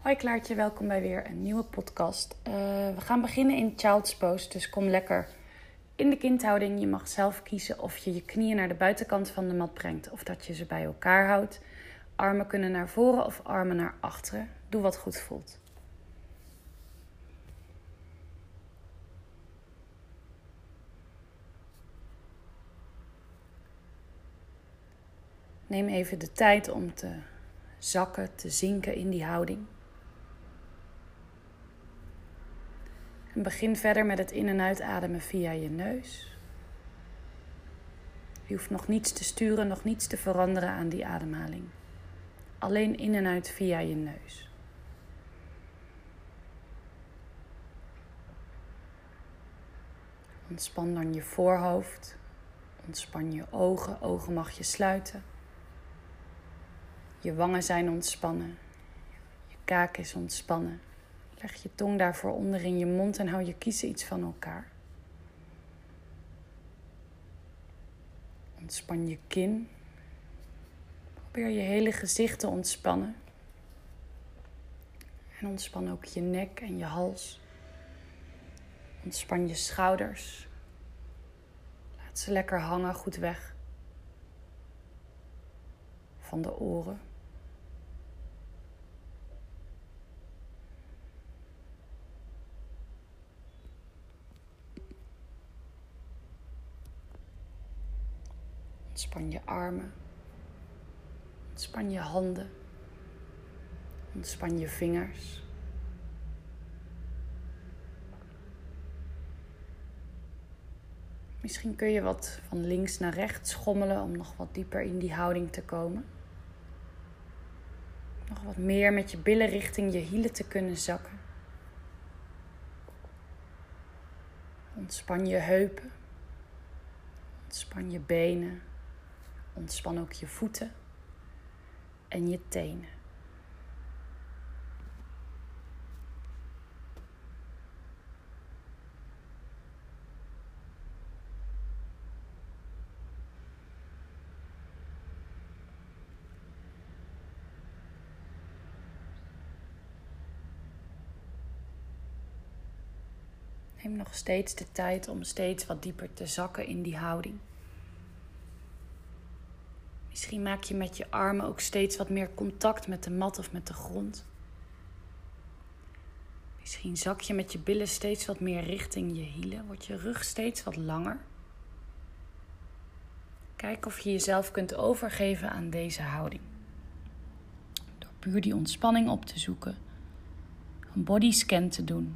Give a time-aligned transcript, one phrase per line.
[0.00, 2.36] Hoi Klaartje, welkom bij weer een nieuwe podcast.
[2.48, 2.52] Uh,
[2.94, 5.28] we gaan beginnen in Child's Pose, dus kom lekker
[5.96, 6.80] in de kindhouding.
[6.80, 10.10] Je mag zelf kiezen of je je knieën naar de buitenkant van de mat brengt
[10.10, 11.60] of dat je ze bij elkaar houdt.
[12.16, 14.48] Armen kunnen naar voren of armen naar achteren.
[14.68, 15.58] Doe wat goed voelt.
[25.66, 27.12] Neem even de tijd om te
[27.78, 29.66] zakken, te zinken in die houding.
[33.42, 36.36] Begin verder met het in- en uitademen via je neus.
[38.46, 41.64] Je hoeft nog niets te sturen, nog niets te veranderen aan die ademhaling.
[42.58, 44.48] Alleen in en uit via je neus.
[50.48, 52.16] Ontspan dan je voorhoofd.
[52.86, 54.00] Ontspan je ogen.
[54.00, 55.22] Ogen mag je sluiten.
[57.18, 58.58] Je wangen zijn ontspannen.
[59.48, 60.80] Je kaak is ontspannen.
[61.40, 64.70] Leg je tong daarvoor onder in je mond en hou je kiezen iets van elkaar.
[68.60, 69.68] Ontspan je kin.
[71.14, 73.16] Probeer je hele gezicht te ontspannen.
[75.40, 77.40] En ontspan ook je nek en je hals.
[79.04, 80.48] Ontspan je schouders.
[81.96, 83.54] Laat ze lekker hangen, goed weg.
[86.18, 87.09] Van de oren.
[99.10, 99.92] Ontspan je armen.
[101.50, 102.50] Ontspan je handen.
[104.14, 105.42] Ontspan je vingers.
[111.40, 115.14] Misschien kun je wat van links naar rechts schommelen om nog wat dieper in die
[115.14, 116.04] houding te komen.
[118.28, 121.18] Nog wat meer met je billen richting je hielen te kunnen zakken.
[124.74, 125.90] Ontspan je heupen.
[127.44, 128.68] Ontspan je benen.
[129.52, 130.72] Ontspan ook je voeten
[132.08, 132.88] en je tenen.
[153.82, 157.38] Neem nog steeds de tijd om steeds wat dieper te zakken in die houding.
[160.10, 163.52] Misschien maak je met je armen ook steeds wat meer contact met de mat of
[163.52, 164.24] met de grond.
[166.60, 169.66] Misschien zak je met je billen steeds wat meer richting je hielen.
[169.66, 171.18] Wordt je rug steeds wat langer.
[173.56, 176.40] Kijk of je jezelf kunt overgeven aan deze houding.
[177.98, 179.76] Door puur die ontspanning op te zoeken.
[180.94, 182.14] Een bodyscan te doen.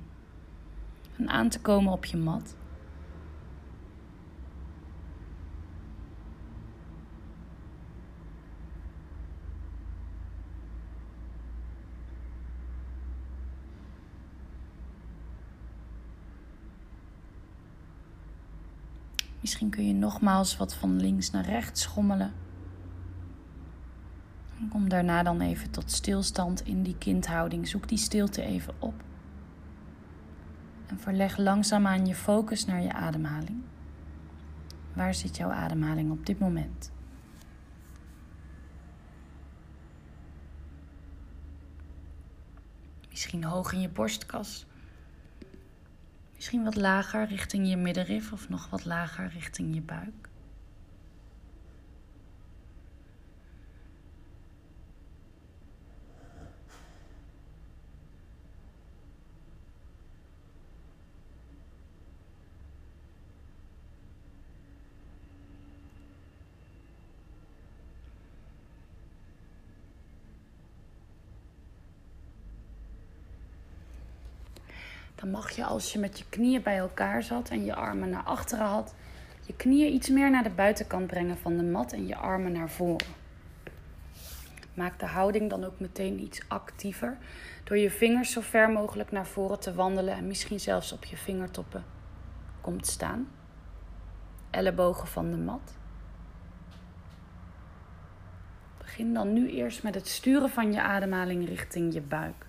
[1.17, 2.55] En aan te komen op je mat.
[19.45, 22.33] Misschien kun je nogmaals wat van links naar rechts schommelen.
[24.59, 27.69] En kom daarna dan even tot stilstand in die kindhouding.
[27.69, 29.03] Zoek die stilte even op.
[30.87, 33.63] En verleg langzaamaan je focus naar je ademhaling.
[34.93, 36.93] Waar zit jouw ademhaling op dit moment?
[43.11, 44.67] Misschien hoog in je borstkas
[46.45, 50.29] Misschien wat lager richting je middenrif of nog wat lager richting je buik.
[75.25, 78.23] Dan mag je als je met je knieën bij elkaar zat en je armen naar
[78.23, 78.95] achteren had,
[79.47, 82.71] je knieën iets meer naar de buitenkant brengen van de mat en je armen naar
[82.71, 83.07] voren.
[84.75, 87.19] Maak de houding dan ook meteen iets actiever
[87.65, 91.17] door je vingers zo ver mogelijk naar voren te wandelen en misschien zelfs op je
[91.17, 91.85] vingertoppen
[92.61, 93.29] komt staan.
[94.51, 95.73] Ellebogen van de mat.
[98.79, 102.44] Begin dan nu eerst met het sturen van je ademhaling richting je buik.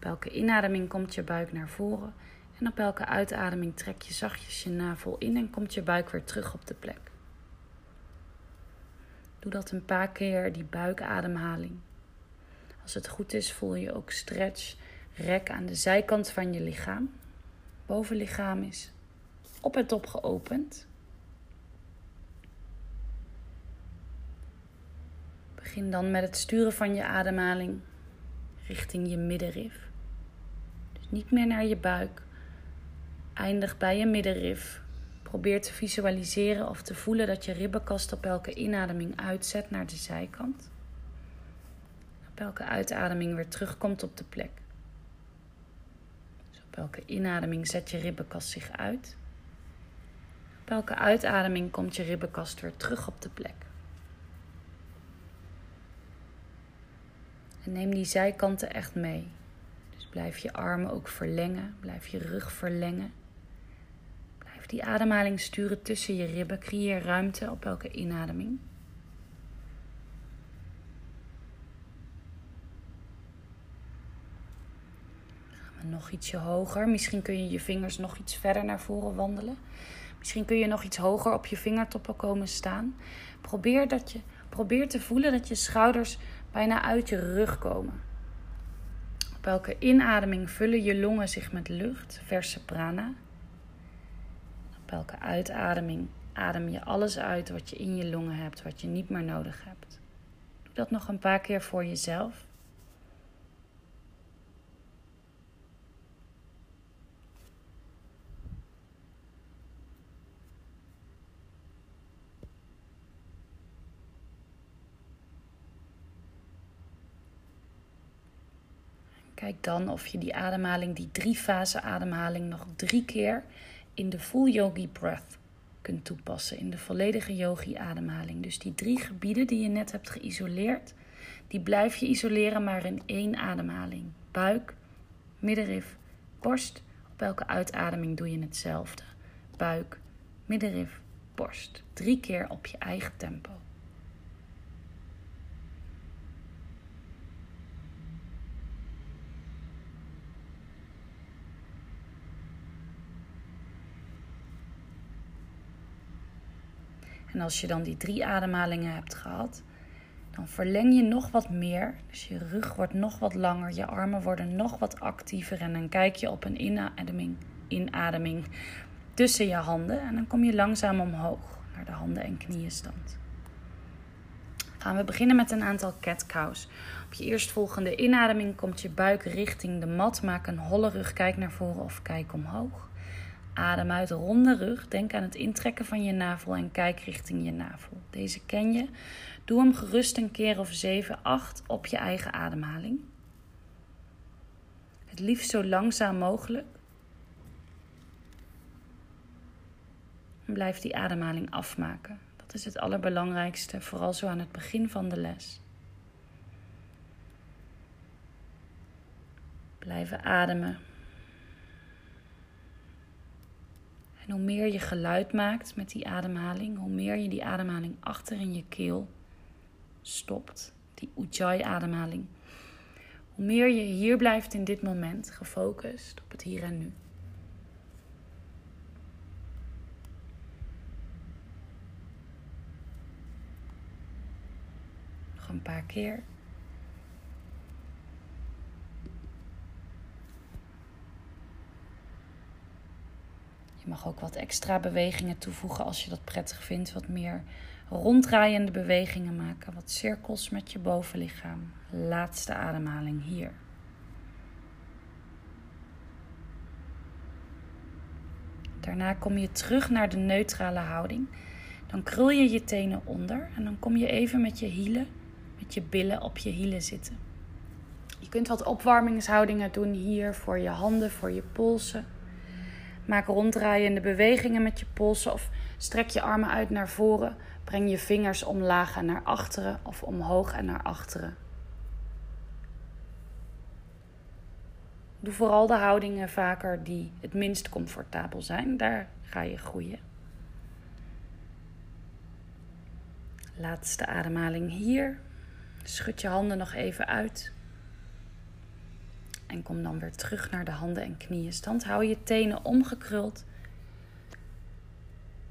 [0.00, 2.14] Op elke inademing komt je buik naar voren
[2.58, 6.24] en op elke uitademing trek je zachtjes je navel in en komt je buik weer
[6.24, 7.00] terug op de plek.
[9.38, 11.78] Doe dat een paar keer, die buikademhaling.
[12.82, 14.76] Als het goed is, voel je ook stretch,
[15.14, 17.14] rek aan de zijkant van je lichaam.
[17.86, 18.92] Bovenlichaam is
[19.60, 20.86] op en top geopend.
[25.54, 27.80] Begin dan met het sturen van je ademhaling
[28.66, 29.89] richting je middenrif.
[31.10, 32.22] Niet meer naar je buik.
[33.34, 34.82] Eindig bij je middenrif.
[35.22, 39.96] Probeer te visualiseren of te voelen dat je ribbenkast op elke inademing uitzet naar de
[39.96, 40.70] zijkant.
[42.30, 44.50] Op elke uitademing weer terugkomt op de plek.
[46.50, 49.16] Dus op elke inademing zet je ribbenkast zich uit.
[50.62, 53.66] Op elke uitademing komt je ribbenkast weer terug op de plek.
[57.64, 59.28] En neem die zijkanten echt mee.
[60.10, 63.12] Blijf je armen ook verlengen, blijf je rug verlengen.
[64.38, 66.58] Blijf die ademhaling sturen tussen je ribben.
[66.58, 68.58] Creëer ruimte op elke inademing.
[75.50, 76.88] Gaan we nog ietsje hoger.
[76.88, 79.56] Misschien kun je je vingers nog iets verder naar voren wandelen.
[80.18, 82.96] Misschien kun je nog iets hoger op je vingertoppen komen staan.
[83.40, 86.18] Probeer, dat je, probeer te voelen dat je schouders
[86.52, 88.08] bijna uit je rug komen.
[89.40, 93.12] Op elke inademing vullen je longen zich met lucht, verse prana.
[94.82, 98.86] Op elke uitademing adem je alles uit wat je in je longen hebt, wat je
[98.86, 100.00] niet meer nodig hebt.
[100.62, 102.44] Doe dat nog een paar keer voor jezelf.
[119.40, 123.44] Kijk dan of je die ademhaling, die drie fase ademhaling, nog drie keer
[123.94, 125.38] in de full yogi breath
[125.82, 126.58] kunt toepassen.
[126.58, 128.42] In de volledige yogi ademhaling.
[128.42, 130.94] Dus die drie gebieden die je net hebt geïsoleerd,
[131.48, 134.04] die blijf je isoleren maar in één ademhaling.
[134.30, 134.74] Buik,
[135.38, 135.96] middenrif,
[136.40, 136.82] borst.
[137.12, 139.02] Op elke uitademing doe je hetzelfde.
[139.56, 139.98] Buik,
[140.46, 141.00] middenrif,
[141.34, 141.82] borst.
[141.92, 143.50] Drie keer op je eigen tempo.
[157.32, 159.62] En als je dan die drie ademhalingen hebt gehad,
[160.30, 161.94] dan verleng je nog wat meer.
[162.10, 165.60] Dus je rug wordt nog wat langer, je armen worden nog wat actiever.
[165.60, 167.36] En dan kijk je op een inademing,
[167.68, 168.44] inademing
[169.14, 170.00] tussen je handen.
[170.00, 173.18] En dan kom je langzaam omhoog naar de handen- en knieënstand.
[174.78, 176.68] Gaan we beginnen met een aantal cat cows.
[177.06, 180.22] Op je eerstvolgende inademing komt je buik richting de mat.
[180.22, 182.89] Maak een holle rug, kijk naar voren of kijk omhoog.
[183.54, 184.88] Adem uit, ronde rug.
[184.88, 188.00] Denk aan het intrekken van je navel en kijk richting je navel.
[188.10, 188.88] Deze ken je.
[189.44, 193.00] Doe hem gerust een keer of 7, 8 op je eigen ademhaling.
[195.06, 196.66] Het liefst zo langzaam mogelijk.
[200.44, 202.18] En blijf die ademhaling afmaken.
[202.36, 205.60] Dat is het allerbelangrijkste, vooral zo aan het begin van de les.
[209.78, 210.78] Blijven ademen.
[214.30, 218.40] En hoe meer je geluid maakt met die ademhaling, hoe meer je die ademhaling achter
[218.40, 219.08] in je keel
[220.02, 222.24] stopt, die Ujjayi-ademhaling,
[223.34, 226.92] hoe meer je hier blijft in dit moment, gefocust op het hier en nu.
[235.34, 236.22] Nog een paar keer.
[243.90, 246.92] Mag ook wat extra bewegingen toevoegen als je dat prettig vindt.
[246.92, 247.42] Wat meer
[247.88, 249.74] ronddraaiende bewegingen maken.
[249.74, 251.72] Wat cirkels met je bovenlichaam.
[251.90, 253.50] Laatste ademhaling hier.
[258.80, 261.28] Daarna kom je terug naar de neutrale houding.
[261.86, 265.06] Dan krul je je tenen onder en dan kom je even met je hielen,
[265.58, 267.16] met je billen op je hielen zitten.
[268.18, 272.04] Je kunt wat opwarmingshoudingen doen hier voor je handen, voor je polsen.
[273.04, 277.36] Maak ronddraaiende bewegingen met je polsen of strek je armen uit naar voren.
[277.64, 281.36] Breng je vingers omlaag en naar achteren of omhoog en naar achteren.
[285.20, 288.76] Doe vooral de houdingen vaker die het minst comfortabel zijn.
[288.76, 289.98] Daar ga je groeien.
[293.56, 295.18] Laatste ademhaling hier.
[295.82, 297.52] Schud je handen nog even uit.
[299.50, 301.52] En kom dan weer terug naar de handen en knieën.
[301.52, 303.44] Stand hou je tenen omgekruld.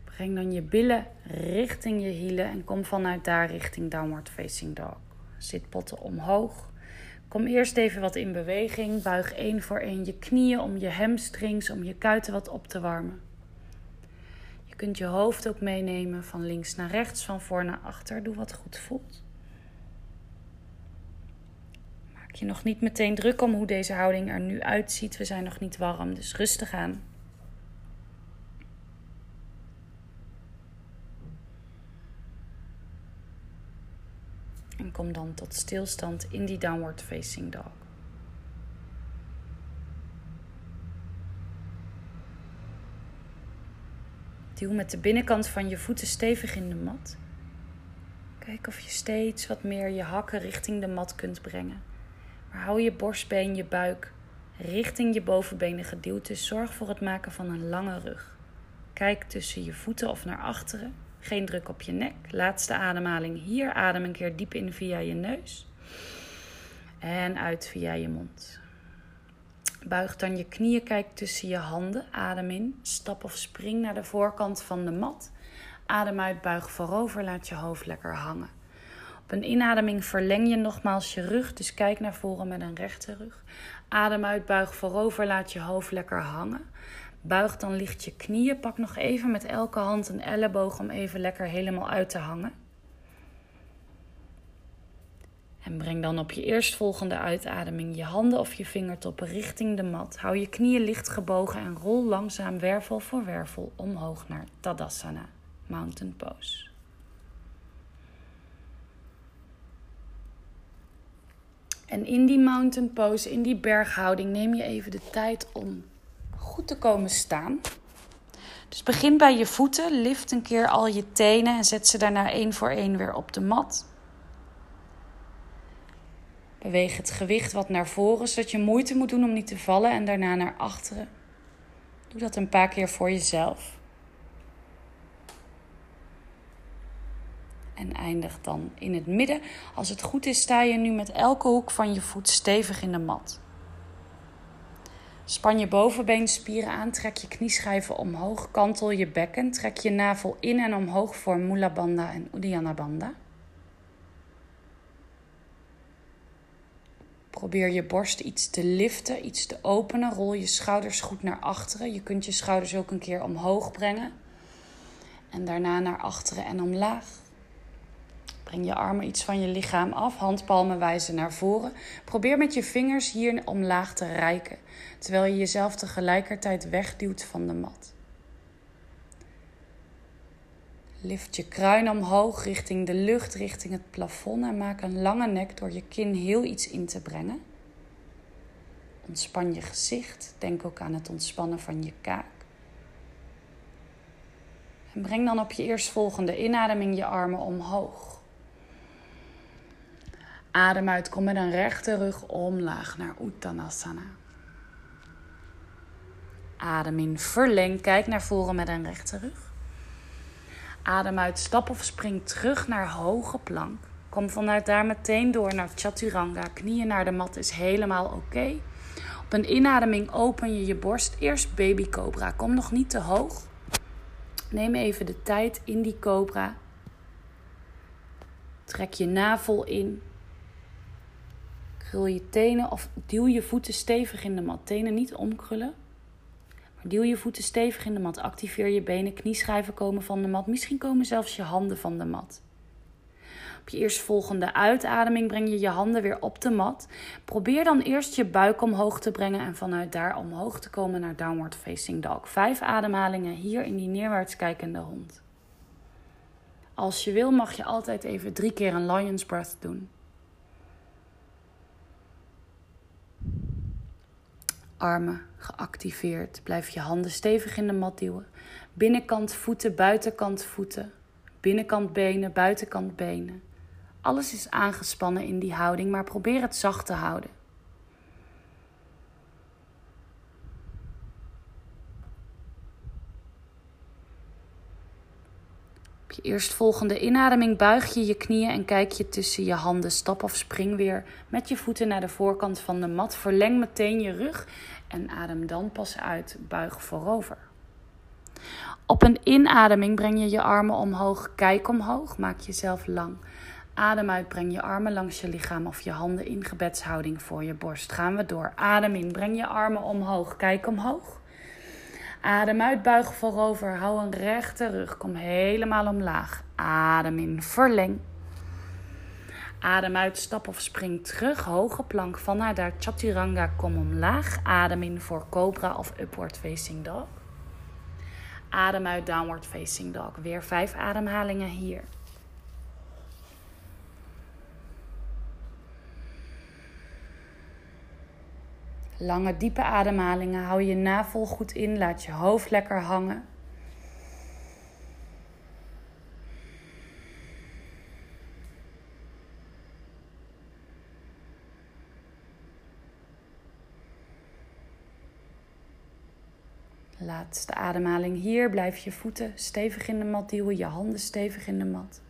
[0.04, 4.98] Breng dan je billen richting je hielen en kom vanuit daar richting downward facing dog.
[5.38, 6.70] Zit potten omhoog.
[7.28, 9.04] Kom eerst even wat in beweging.
[9.04, 12.80] Buig één voor één je knieën om je hamstrings, om je kuiten wat op te
[12.80, 13.22] warmen.
[14.66, 18.24] Je kunt je hoofd ook meenemen van links naar rechts, van voor naar achter.
[18.24, 19.24] Doe wat goed voelt.
[22.30, 25.18] Maak je nog niet meteen druk om hoe deze houding er nu uitziet.
[25.18, 27.04] We zijn nog niet warm, dus rustig aan.
[34.78, 37.72] En kom dan tot stilstand in die downward facing dog.
[44.54, 47.18] Duw met de binnenkant van je voeten stevig in de mat.
[48.40, 51.89] Kijk of je steeds wat meer je hakken richting de mat kunt brengen.
[52.50, 54.12] Hou je borstbeen, je buik
[54.58, 56.28] richting je bovenbenen geduwd.
[56.28, 58.38] Dus zorg voor het maken van een lange rug.
[58.94, 60.94] Kijk tussen je voeten of naar achteren.
[61.20, 62.14] Geen druk op je nek.
[62.30, 63.74] Laatste ademhaling hier.
[63.74, 65.68] Adem een keer diep in via je neus.
[67.00, 68.60] En uit via je mond.
[69.88, 72.06] Buig dan je knieën, kijk tussen je handen.
[72.12, 72.80] Adem in.
[72.82, 75.32] Stap of spring naar de voorkant van de mat.
[75.86, 77.24] Adem uit, buig voorover.
[77.24, 78.50] Laat je hoofd lekker hangen.
[79.30, 81.54] Op een inademing verleng je nogmaals je rug.
[81.54, 83.44] Dus kijk naar voren met een rechte rug.
[83.88, 85.26] Adem uit, buig voorover.
[85.26, 86.62] Laat je hoofd lekker hangen.
[87.22, 88.60] Buig dan licht je knieën.
[88.60, 92.54] Pak nog even met elke hand een elleboog om even lekker helemaal uit te hangen.
[95.64, 100.18] En breng dan op je eerstvolgende uitademing je handen of je vingertoppen richting de mat.
[100.18, 105.26] Hou je knieën licht gebogen en rol langzaam wervel voor wervel omhoog naar Tadasana,
[105.68, 106.69] Mountain Pose.
[111.90, 115.86] En in die mountain pose, in die berghouding, neem je even de tijd om
[116.38, 117.60] goed te komen staan.
[118.70, 122.32] Dus begin bij je voeten, lift een keer al je tenen en zet ze daarna
[122.32, 123.86] één voor één weer op de mat.
[126.62, 129.92] Beweeg het gewicht wat naar voren, zodat je moeite moet doen om niet te vallen
[129.92, 131.08] en daarna naar achteren.
[132.08, 133.79] Doe dat een paar keer voor jezelf.
[137.80, 139.42] En eindig dan in het midden.
[139.76, 142.92] Als het goed is, sta je nu met elke hoek van je voet stevig in
[142.92, 143.40] de mat.
[145.26, 150.60] Span je bovenbeenspieren aan, trek je knieschijven omhoog, kantel je bekken, trek je navel in
[150.60, 153.14] en omhoog voor Mula Bandha en Uddiyana Bandha.
[157.30, 160.14] Probeer je borst iets te liften, iets te openen.
[160.14, 161.94] Rol je schouders goed naar achteren.
[161.94, 164.12] Je kunt je schouders ook een keer omhoog brengen.
[165.30, 167.06] En daarna naar achteren en omlaag.
[168.50, 171.72] Breng je armen iets van je lichaam af, handpalmen wijzen naar voren.
[172.06, 174.58] Probeer met je vingers hier omlaag te reiken,
[175.00, 177.94] terwijl je jezelf tegelijkertijd wegduwt van de mat.
[181.02, 185.58] Lift je kruin omhoog richting de lucht, richting het plafond en maak een lange nek
[185.58, 187.42] door je kin heel iets in te brengen.
[189.08, 192.26] Ontspan je gezicht, denk ook aan het ontspannen van je kaak.
[194.94, 198.19] En breng dan op je eerstvolgende inademing je armen omhoog.
[200.52, 204.02] Adem uit, kom met een rechte rug omlaag naar Uttanasana.
[206.58, 209.52] Adem in, verleng, kijk naar voren met een rechte rug.
[210.82, 213.78] Adem uit, stap of spring terug naar hoge plank.
[214.10, 216.44] Kom vanuit daar meteen door naar Chaturanga.
[216.54, 218.54] Knieën naar de mat is helemaal oké.
[219.26, 221.16] Op een inademing open je je borst.
[221.20, 222.32] Eerst baby cobra.
[222.32, 223.42] Kom nog niet te hoog.
[224.50, 226.56] Neem even de tijd in die cobra.
[228.64, 230.02] Trek je navel in.
[231.90, 234.60] Krul je tenen of duw je voeten stevig in de mat.
[234.64, 235.74] Tenen niet omkrullen.
[236.76, 238.18] Maar duw je voeten stevig in de mat.
[238.18, 240.48] Activeer je benen, knieschijven komen van de mat.
[240.48, 242.42] Misschien komen zelfs je handen van de mat.
[243.62, 246.88] Op je eerstvolgende uitademing breng je je handen weer op de mat.
[247.26, 251.16] Probeer dan eerst je buik omhoog te brengen en vanuit daar omhoog te komen naar
[251.16, 252.30] downward facing dog.
[252.30, 255.22] Vijf ademhalingen hier in die neerwaarts kijkende hond.
[256.74, 259.90] Als je wil mag je altijd even drie keer een lion's breath doen.
[264.80, 266.42] Armen geactiveerd.
[266.44, 268.26] Blijf je handen stevig in de mat duwen.
[268.74, 270.92] Binnenkant voeten, buitenkant voeten.
[271.40, 273.42] Binnenkant benen, buitenkant benen.
[274.02, 277.30] Alles is aangespannen in die houding, maar probeer het zacht te houden.
[286.24, 289.92] Je eerstvolgende inademing buig je je knieën en kijk je tussen je handen.
[289.92, 293.16] Stap of spring weer met je voeten naar de voorkant van de mat.
[293.16, 294.48] Verleng meteen je rug
[294.88, 296.38] en adem dan pas uit.
[296.40, 297.38] Buig voorover.
[298.86, 301.32] Op een inademing breng je je armen omhoog.
[301.36, 302.18] Kijk omhoog.
[302.18, 303.18] Maak jezelf lang.
[303.74, 307.54] Adem uit, breng je armen langs je lichaam of je handen in gebedshouding voor je
[307.54, 307.92] borst.
[307.92, 308.52] Gaan we door.
[308.56, 310.36] Adem in, breng je armen omhoog.
[310.36, 311.19] Kijk omhoog.
[312.22, 313.78] Adem uit, buig voorover.
[313.78, 314.98] Hou een rechte rug.
[314.98, 316.44] Kom helemaal omlaag.
[316.56, 318.00] Adem in, verleng.
[319.60, 321.44] Adem uit, stap of spring terug.
[321.44, 322.74] Hoge plank vanuit daar.
[322.80, 324.40] Chaturanga, kom omlaag.
[324.44, 327.08] Adem in voor cobra of upward facing dog.
[328.50, 330.12] Adem uit, downward facing dog.
[330.22, 331.84] Weer vijf ademhalingen hier.
[339.02, 340.44] Lange, diepe ademhalingen.
[340.44, 341.78] Hou je navel goed in.
[341.78, 343.24] Laat je hoofd lekker hangen.
[356.98, 358.50] Laatste ademhaling hier.
[358.50, 362.02] Blijf je voeten stevig in de mat duwen, je handen stevig in de mat.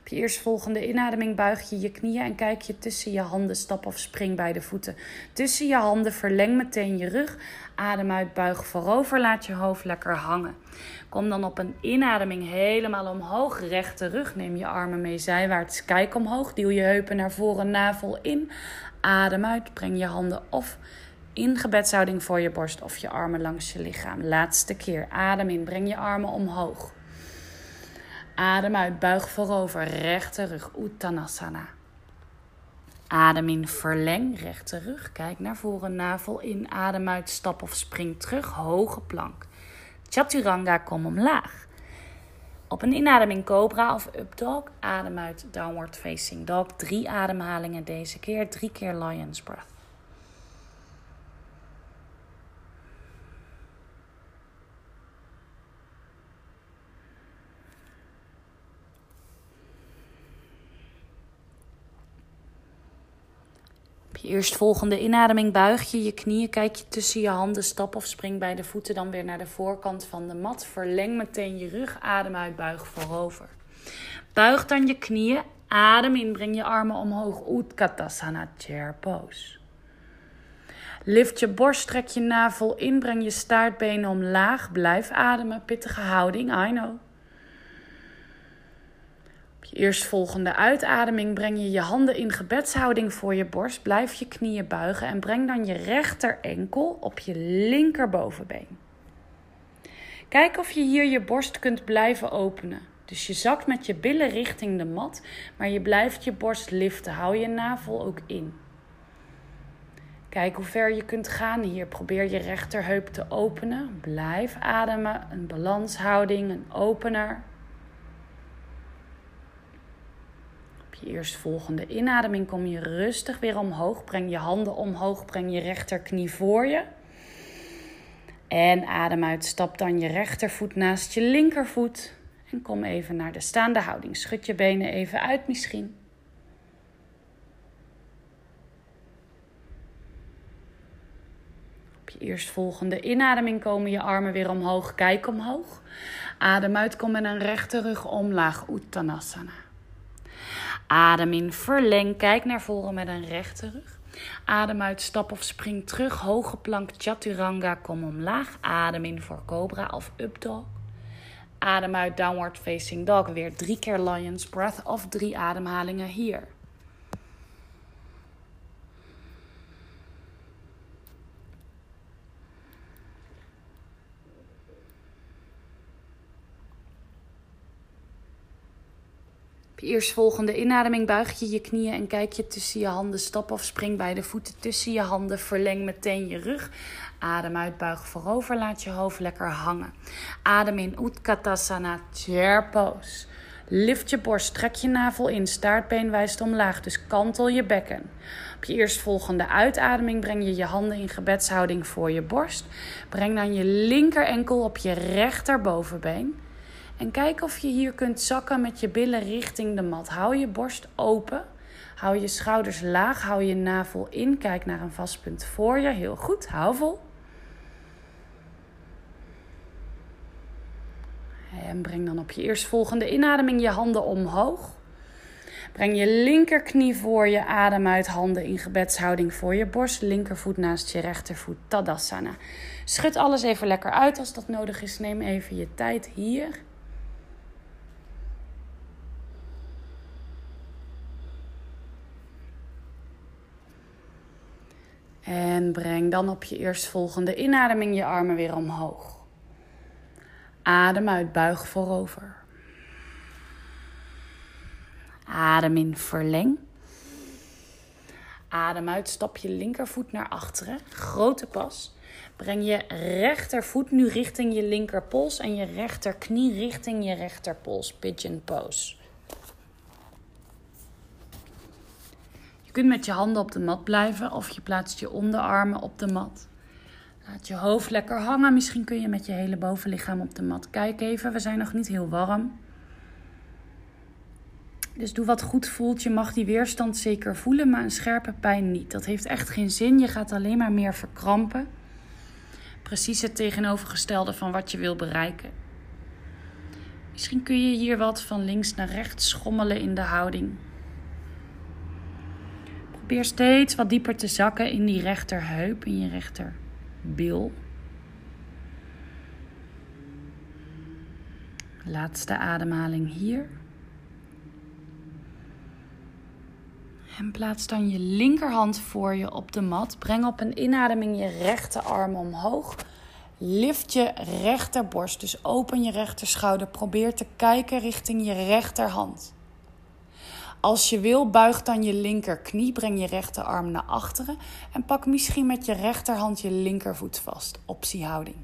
[0.00, 3.56] Op je eerstvolgende inademing buig je je knieën en kijk je tussen je handen.
[3.56, 4.96] Stap of spring bij de voeten.
[5.32, 7.36] Tussen je handen verleng meteen je rug.
[7.74, 9.20] Adem uit, buig voorover.
[9.20, 10.54] Laat je hoofd lekker hangen.
[11.08, 13.60] Kom dan op een inademing helemaal omhoog.
[13.60, 14.36] Rechte rug.
[14.36, 15.84] Neem je armen mee zijwaarts.
[15.84, 16.52] Kijk omhoog.
[16.52, 17.70] Duw je heupen naar voren.
[17.70, 18.50] Navel in.
[19.00, 19.74] Adem uit.
[19.74, 20.78] Breng je handen of
[21.32, 24.22] in gebedshouding voor je borst of je armen langs je lichaam.
[24.24, 25.06] Laatste keer.
[25.10, 25.64] Adem in.
[25.64, 26.92] Breng je armen omhoog.
[28.40, 31.68] Adem uit, buig voorover, rechte rug, Uttanasana.
[33.06, 36.70] Adem in, verleng, rechte rug, kijk naar voren, navel in.
[36.70, 39.46] Adem uit, stap of spring terug, hoge plank.
[40.08, 41.66] Chaturanga, kom omlaag.
[42.68, 46.66] Op een inademing cobra of up dog, adem uit, downward facing dog.
[46.76, 49.69] Drie ademhalingen deze keer, drie keer lion's breath.
[64.22, 68.38] Je eerstvolgende inademing buig je je knieën, kijk je tussen je handen, stap of spring
[68.38, 70.66] bij de voeten dan weer naar de voorkant van de mat.
[70.66, 73.48] Verleng meteen je rug, adem uit, buig voorover.
[74.32, 79.58] Buig dan je knieën, adem in, breng je armen omhoog, Utkatasana chair pose.
[81.04, 86.66] Lift je borst, trek je navel in, breng je staartbenen omlaag, blijf ademen, pittige houding,
[86.66, 86.98] I know
[89.64, 93.82] je eerstvolgende uitademing breng je je handen in gebedshouding voor je borst.
[93.82, 97.36] Blijf je knieën buigen en breng dan je rechter enkel op je
[97.68, 98.78] linkerbovenbeen.
[100.28, 102.80] Kijk of je hier je borst kunt blijven openen.
[103.04, 105.22] Dus je zakt met je billen richting de mat,
[105.56, 107.12] maar je blijft je borst liften.
[107.12, 108.52] Hou je navel ook in.
[110.28, 111.86] Kijk hoe ver je kunt gaan hier.
[111.86, 113.98] Probeer je rechterheup te openen.
[114.00, 115.26] Blijf ademen.
[115.30, 117.42] Een balanshouding, een opener.
[121.00, 124.04] Je eerstvolgende inademing kom je rustig weer omhoog.
[124.04, 126.82] Breng je handen omhoog, breng je rechterknie voor je.
[128.48, 132.12] En adem uit, stap dan je rechtervoet naast je linkervoet.
[132.50, 134.16] En kom even naar de staande houding.
[134.16, 135.96] Schud je benen even uit misschien.
[142.00, 144.94] Op je eerstvolgende inademing komen je armen weer omhoog.
[144.94, 145.82] Kijk omhoog.
[146.38, 148.68] Adem uit, kom met een rechte rug omlaag.
[148.68, 149.59] Uttanasana.
[150.92, 153.98] Adem in, verleng, kijk naar voren met een rechte rug.
[154.44, 158.58] Adem uit, stap of spring terug, hoge plank chaturanga, kom omlaag.
[158.60, 160.64] Adem in voor cobra of up dog.
[161.58, 166.48] Adem uit, downward facing dog, weer drie keer lion's breath of drie ademhalingen hier.
[179.80, 183.20] Je eerstvolgende inademing buig je je knieën en kijk je tussen je handen.
[183.20, 185.38] Stap of spring bij de voeten tussen je handen.
[185.38, 186.70] Verleng meteen je rug.
[187.18, 188.56] Adem uit, buig voorover.
[188.56, 189.92] Laat je hoofd lekker hangen.
[190.42, 193.26] Adem in Utkatasana Chair Pose.
[193.72, 198.10] Lift je borst, trek je navel in, staartbeen wijst omlaag, dus kantel je bekken.
[198.56, 202.64] Op je eerstvolgende uitademing breng je je handen in gebedshouding voor je borst.
[203.08, 206.34] Breng dan je linker enkel op je rechterbovenbeen.
[207.00, 210.08] En kijk of je hier kunt zakken met je billen richting de mat.
[210.08, 211.44] Hou je borst open.
[211.96, 213.22] Hou je schouders laag.
[213.22, 214.38] Hou je navel in.
[214.38, 215.88] Kijk naar een vast punt voor je.
[215.88, 216.48] Heel goed.
[216.48, 216.98] Hou vol.
[221.66, 224.78] En breng dan op je eerstvolgende inademing je handen omhoog.
[225.72, 230.92] Breng je linkerknie voor je, adem uit, handen in gebedshouding voor je borst, linkervoet naast
[230.92, 232.30] je rechtervoet, Tadasana.
[232.84, 234.98] Schud alles even lekker uit als dat nodig is.
[234.98, 236.68] Neem even je tijd hier.
[245.30, 249.18] En breng dan op je eerstvolgende inademing je armen weer omhoog.
[250.62, 252.36] Adem uit, buig voorover.
[255.24, 256.58] Adem in, verleng.
[258.48, 260.78] Adem uit, stap je linkervoet naar achteren.
[260.88, 261.94] Grote pas.
[262.36, 262.84] Breng je
[263.20, 267.94] rechtervoet nu richting je linkerpols en je rechterknie richting je rechterpols.
[267.94, 268.94] Pigeon pose.
[272.84, 276.48] Met je handen op de mat blijven of je plaatst je onderarmen op de mat.
[277.26, 278.54] Laat je hoofd lekker hangen.
[278.54, 280.70] Misschien kun je met je hele bovenlichaam op de mat.
[280.70, 282.58] Kijk even, we zijn nog niet heel warm.
[284.94, 286.02] Dus doe wat goed voelt.
[286.02, 288.90] Je mag die weerstand zeker voelen, maar een scherpe pijn niet.
[288.90, 289.98] Dat heeft echt geen zin.
[289.98, 291.66] Je gaat alleen maar meer verkrampen.
[292.82, 295.50] Precies het tegenovergestelde van wat je wil bereiken.
[297.12, 300.50] Misschien kun je hier wat van links naar rechts schommelen in de houding.
[303.10, 307.52] Probeer steeds wat dieper te zakken in die rechterheup, in je rechterbil.
[311.84, 313.48] Laatste ademhaling hier.
[317.18, 319.98] En plaats dan je linkerhand voor je op de mat.
[319.98, 322.76] Breng op een inademing je rechterarm omhoog.
[323.38, 326.66] Lift je rechterborst, dus open je rechterschouder.
[326.66, 329.34] Probeer te kijken richting je rechterhand.
[330.60, 334.36] Als je wil, buig dan je linkerknie, breng je rechterarm naar achteren
[334.72, 337.58] en pak misschien met je rechterhand je linkervoet vast.
[337.64, 338.36] Optiehouding.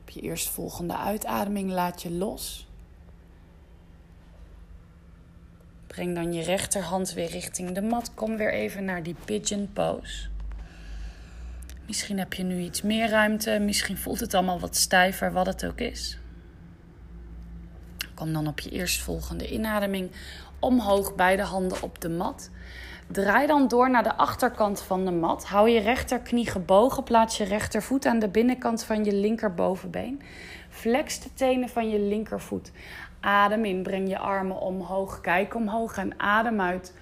[0.00, 2.68] Op je eerstvolgende uitademing laat je los.
[5.86, 8.14] Breng dan je rechterhand weer richting de mat.
[8.14, 10.28] Kom weer even naar die pigeon pose.
[11.86, 13.58] Misschien heb je nu iets meer ruimte.
[13.58, 16.18] Misschien voelt het allemaal wat stijver, wat het ook is.
[18.18, 20.10] Kom dan op je eerstvolgende inademing
[20.58, 22.50] omhoog, beide handen op de mat.
[23.06, 25.44] Draai dan door naar de achterkant van de mat.
[25.44, 27.02] Hou je rechterknie gebogen.
[27.02, 30.22] Plaats je rechtervoet aan de binnenkant van je linkerbovenbeen.
[30.68, 32.72] Flex de tenen van je linkervoet.
[33.20, 36.94] Adem in, breng je armen omhoog, kijk omhoog en adem uit.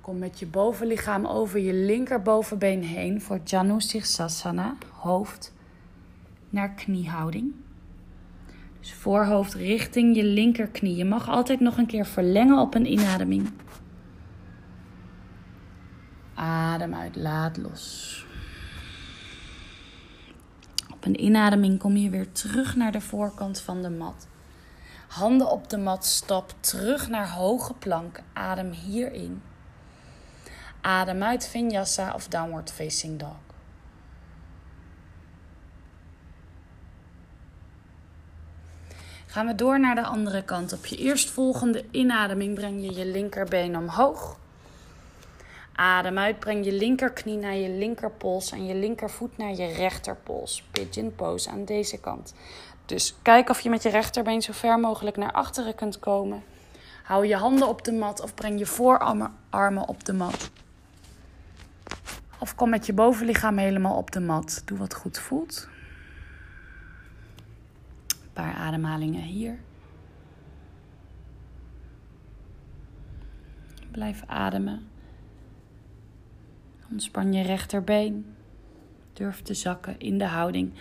[0.00, 5.52] Kom met je bovenlichaam over je linkerbovenbeen heen voor Janu Sirsasana, hoofd
[6.48, 7.54] naar kniehouding.
[8.80, 10.96] Dus voorhoofd richting je linkerknie.
[10.96, 13.52] Je mag altijd nog een keer verlengen op een inademing.
[16.34, 18.26] Adem uit, laat los.
[20.92, 24.28] Op een inademing kom je weer terug naar de voorkant van de mat.
[25.08, 28.20] Handen op de mat, stap terug naar hoge plank.
[28.32, 29.42] Adem hierin.
[30.80, 33.49] Adem uit Vinyasa of Downward Facing Dog.
[39.30, 40.72] Gaan we door naar de andere kant.
[40.72, 44.38] Op je eerstvolgende inademing breng je je linkerbeen omhoog.
[45.74, 50.64] Adem uit, breng je linkerknie naar je linkerpols en je linkervoet naar je rechterpols.
[50.70, 52.34] Pigeon pose aan deze kant.
[52.86, 56.42] Dus kijk of je met je rechterbeen zo ver mogelijk naar achteren kunt komen.
[57.02, 60.50] Hou je handen op de mat of breng je voorarmen op de mat.
[62.38, 64.62] Of kom met je bovenlichaam helemaal op de mat.
[64.64, 65.68] Doe wat goed voelt.
[68.42, 69.58] Ademhalingen hier.
[73.90, 74.88] Blijf ademen.
[76.90, 78.34] Ontspan je rechterbeen.
[79.12, 80.72] Durf te zakken in de houding.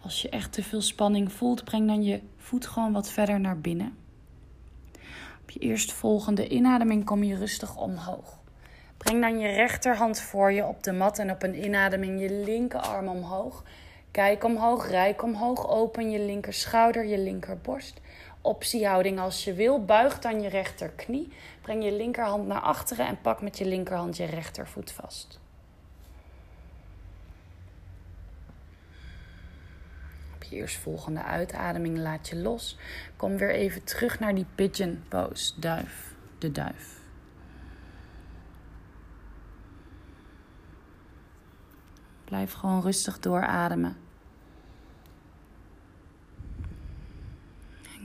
[0.00, 3.60] Als je echt te veel spanning voelt, breng dan je voet gewoon wat verder naar
[3.60, 3.96] binnen.
[5.42, 8.40] Op je eerstvolgende inademing kom je rustig omhoog.
[8.96, 13.08] Breng dan je rechterhand voor je op de mat en op een inademing je linkerarm
[13.08, 13.64] omhoog.
[14.18, 18.00] Kijk omhoog, rijk omhoog, open je linker schouder, je linkerborst.
[18.40, 21.32] Optiehouding als je wil, buig dan je rechterknie.
[21.62, 25.40] Breng je linkerhand naar achteren en pak met je linkerhand je rechtervoet vast.
[30.48, 32.78] je eerstvolgende uitademing laat je los.
[33.16, 37.00] Kom weer even terug naar die pigeon pose, duif, de duif.
[42.24, 44.06] Blijf gewoon rustig doorademen.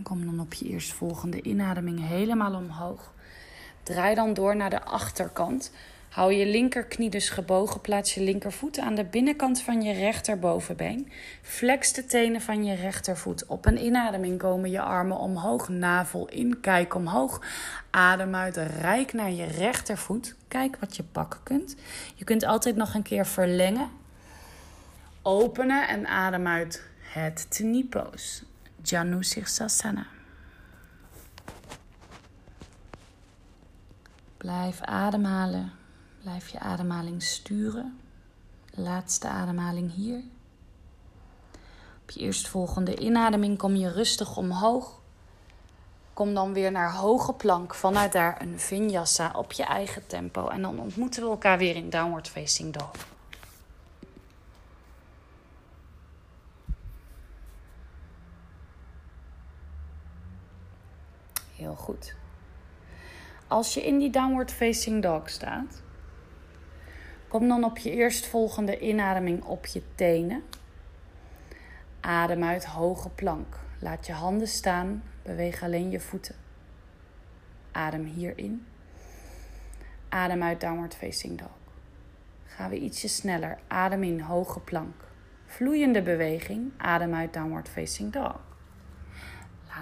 [0.04, 3.14] Kom dan op je eerstvolgende inademing helemaal omhoog.
[3.84, 5.72] Draai dan door naar de achterkant.
[6.10, 7.82] Hou je linkerknie dus gebogen.
[7.82, 11.12] Plaats je linkervoet aan de binnenkant van je rechterbovenbeen.
[11.42, 13.46] Flex de tenen van je rechtervoet.
[13.46, 15.70] Op een inademing komen je armen omhoog.
[15.70, 16.60] Navel in.
[16.60, 17.42] Kijk omhoog.
[17.90, 18.58] Adem uit.
[18.58, 20.36] Rijk naar je rechtervoet.
[20.48, 21.76] Kijk wat je pakken kunt.
[22.16, 23.90] Je kunt altijd nog een keer verlengen.
[25.22, 26.84] Openen en adem uit.
[27.00, 28.44] Het Tni pose.
[28.84, 30.06] Janu Sirsasana.
[34.38, 35.72] Blijf ademhalen.
[36.22, 38.00] Blijf je ademhaling sturen.
[38.72, 40.24] Laatste ademhaling hier.
[42.02, 45.02] Op je eerstvolgende inademing kom je rustig omhoog.
[46.14, 47.74] Kom dan weer naar hoge plank.
[47.76, 50.48] Vanuit daar een vinyasa op je eigen tempo.
[50.48, 52.92] En dan ontmoeten we elkaar weer in downward facing dog.
[61.76, 62.16] Goed.
[63.48, 65.82] Als je in die downward facing dog staat,
[67.28, 70.44] kom dan op je eerstvolgende inademing op je tenen.
[72.00, 73.60] Adem uit hoge plank.
[73.80, 76.36] Laat je handen staan, beweeg alleen je voeten.
[77.72, 78.66] Adem hierin.
[80.10, 81.58] Adem uit downward facing dog.
[82.46, 83.58] Gaan we ietsje sneller.
[83.68, 84.96] Adem in hoge plank.
[85.46, 86.72] Vloeiende beweging.
[86.78, 88.53] Adem uit downward facing dog.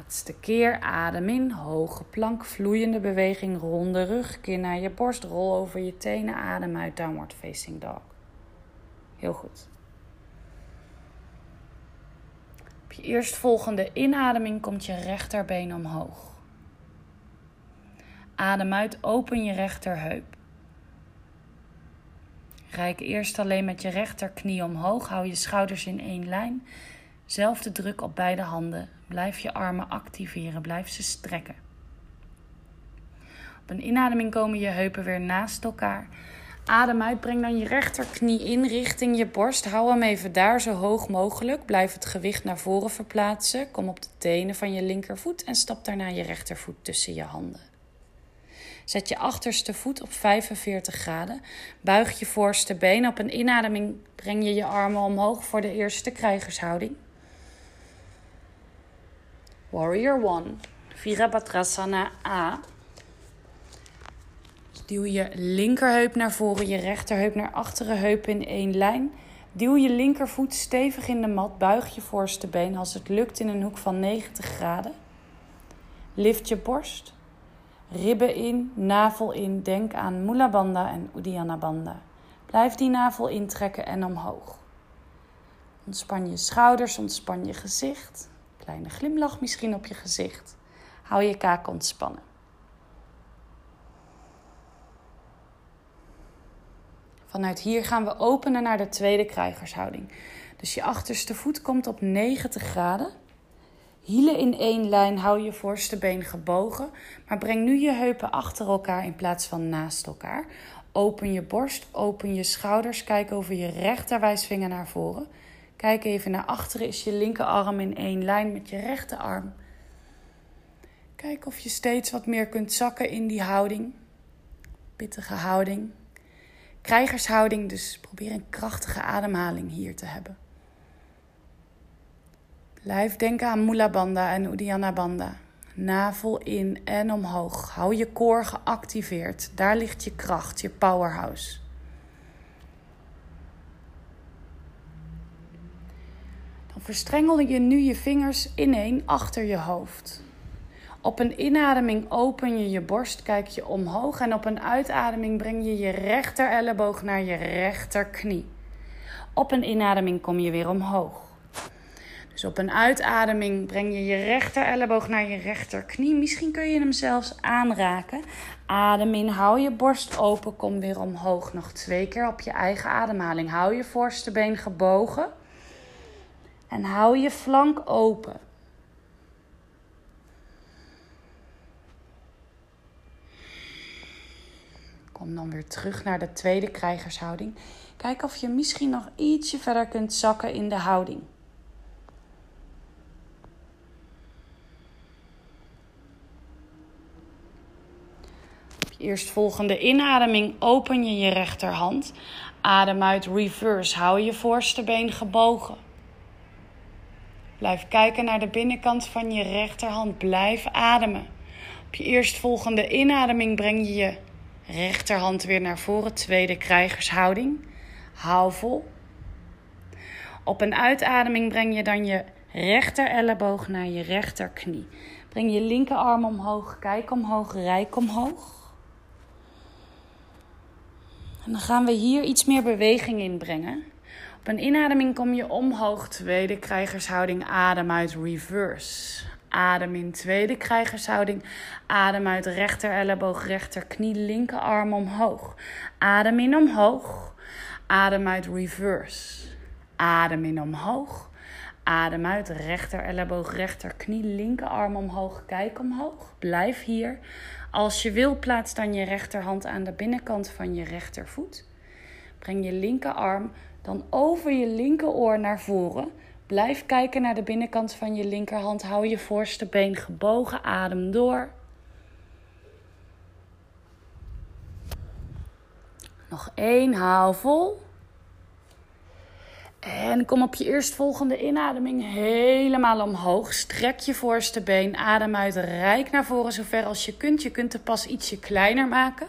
[0.02, 5.56] Laatste keer adem in, hoge plank, vloeiende beweging, ronde rug, kin naar je borst, rol
[5.56, 8.02] over je tenen, adem uit, downward facing dog.
[9.18, 9.68] Heel goed.
[12.84, 16.36] Op je eerstvolgende inademing komt je rechterbeen omhoog.
[18.36, 20.36] Adem uit, open je rechterheup.
[22.70, 26.68] Rijk eerst alleen met je rechterknie omhoog, hou je schouders in één lijn.
[27.26, 28.90] Zelfde druk op beide handen.
[29.12, 31.56] Blijf je armen activeren, blijf ze strekken.
[33.62, 36.08] Op een inademing komen je heupen weer naast elkaar.
[36.65, 39.65] Adem uit, breng dan je rechterknie in richting je borst.
[39.65, 41.65] Hou hem even daar zo hoog mogelijk.
[41.65, 43.71] Blijf het gewicht naar voren verplaatsen.
[43.71, 47.62] Kom op de tenen van je linkervoet en stap daarna je rechtervoet tussen je handen.
[48.86, 51.41] Zet je achterste voet op 45 graden.
[51.82, 53.08] Buig je voorste been.
[53.08, 56.95] Op een inademing breng je je armen omhoog voor de eerste krijgershouding.
[59.71, 60.60] Warrior 1,
[60.95, 62.60] Virabhadrasana A.
[64.86, 69.12] duw je linkerheup naar voren, je rechterheup naar achteren, heup in één lijn.
[69.51, 73.47] Duw je linkervoet stevig in de mat, buig je voorste been als het lukt in
[73.47, 74.91] een hoek van 90 graden.
[76.13, 77.13] Lift je borst,
[77.91, 79.62] ribben in, navel in.
[79.62, 82.01] Denk aan Mula Bandha en Uddiyana Bandha.
[82.45, 84.57] Blijf die navel intrekken en omhoog.
[85.86, 88.29] Ontspan je schouders, ontspan je gezicht.
[88.63, 90.58] Kleine glimlach misschien op je gezicht.
[91.02, 92.21] Hou je kaak ontspannen.
[97.26, 100.12] Vanuit hier gaan we openen naar de tweede krijgershouding.
[100.58, 103.12] Dus je achterste voet komt op 90 graden.
[104.02, 106.89] Hielen in één lijn, hou je voorste been gebogen.
[107.28, 110.45] Maar breng nu je heupen achter elkaar in plaats van naast elkaar.
[110.91, 113.04] Open je borst, open je schouders.
[113.04, 115.28] Kijk over je rechterwijsvinger naar voren.
[115.82, 116.88] Kijk even naar achteren.
[116.88, 119.54] Is je linkerarm in één lijn met je rechterarm?
[121.15, 123.94] Kijk of je steeds wat meer kunt zakken in die houding.
[124.96, 125.89] Pittige houding.
[126.82, 130.38] Krijgershouding, dus probeer een krachtige ademhaling hier te hebben.
[132.84, 135.36] Blijf denken aan Mula Bandha en Uddiyana Bandha.
[135.74, 137.70] Navel in en omhoog.
[137.70, 139.52] Hou je koor geactiveerd.
[139.56, 141.61] Daar ligt je kracht, je powerhouse.
[146.82, 150.24] Verstrengel je nu je vingers ineen achter je hoofd.
[151.02, 155.65] Op een inademing open je je borst, kijk je omhoog en op een uitademing breng
[155.65, 158.46] je je rechter elleboog naar je rechterknie.
[159.34, 161.30] Op een inademing kom je weer omhoog.
[162.32, 166.15] Dus op een uitademing breng je je rechter elleboog naar je rechterknie.
[166.15, 168.22] Misschien kun je hem zelfs aanraken.
[168.65, 171.54] Adem in, hou je borst open, kom weer omhoog.
[171.54, 173.50] Nog twee keer op je eigen ademhaling.
[173.50, 175.39] Hou je voorste been gebogen.
[176.71, 178.39] En hou je flank open.
[185.12, 187.55] Kom dan weer terug naar de tweede krijgershouding.
[187.97, 191.21] Kijk of je misschien nog ietsje verder kunt zakken in de houding.
[198.86, 202.13] Op je eerstvolgende inademing open je je rechterhand.
[202.62, 203.97] Adem uit reverse.
[203.97, 205.89] Hou je voorste been gebogen.
[207.62, 210.17] Blijf kijken naar de binnenkant van je rechterhand.
[210.17, 211.26] Blijf ademen.
[211.88, 214.17] Op je eerstvolgende inademing breng je je
[214.67, 216.13] rechterhand weer naar voren.
[216.13, 217.60] Tweede krijgershouding.
[218.13, 218.88] Hou vol.
[220.43, 224.88] Op een uitademing breng je dan je rechter elleboog naar je rechterknie.
[225.30, 226.80] Breng je linkerarm omhoog.
[226.80, 227.54] Kijk omhoog.
[227.54, 228.74] Rijk omhoog.
[231.45, 233.90] En dan gaan we hier iets meer beweging in brengen.
[234.41, 239.23] Op een inademing kom je omhoog, tweede krijgershouding, adem uit reverse.
[239.49, 241.43] Adem in tweede krijgershouding.
[241.86, 245.56] Adem uit rechter elleboog, rechter knie, linkerarm omhoog.
[245.97, 247.36] Adem in omhoog.
[247.88, 249.47] Adem uit reverse.
[249.95, 251.30] Adem in omhoog.
[251.84, 255.43] Adem uit rechter elleboog, rechter knie, linkerarm omhoog.
[255.45, 256.36] Kijk omhoog.
[256.39, 257.19] Blijf hier.
[257.71, 261.69] Als je wil, plaats dan je rechterhand aan de binnenkant van je rechtervoet.
[262.41, 263.51] Breng je linkerarm
[263.82, 266.12] dan over je linkeroor naar voren.
[266.45, 268.84] Blijf kijken naar de binnenkant van je linkerhand.
[268.84, 270.63] Hou je voorste been gebogen.
[270.63, 271.49] Adem door.
[276.30, 277.82] Nog één, haal vol.
[279.80, 283.54] En kom op je eerstvolgende inademing helemaal omhoog.
[283.54, 284.97] Strek je voorste been.
[284.97, 285.56] Adem uit.
[285.56, 287.43] Rijk naar voren zover als je kunt.
[287.43, 289.27] Je kunt de pas ietsje kleiner maken.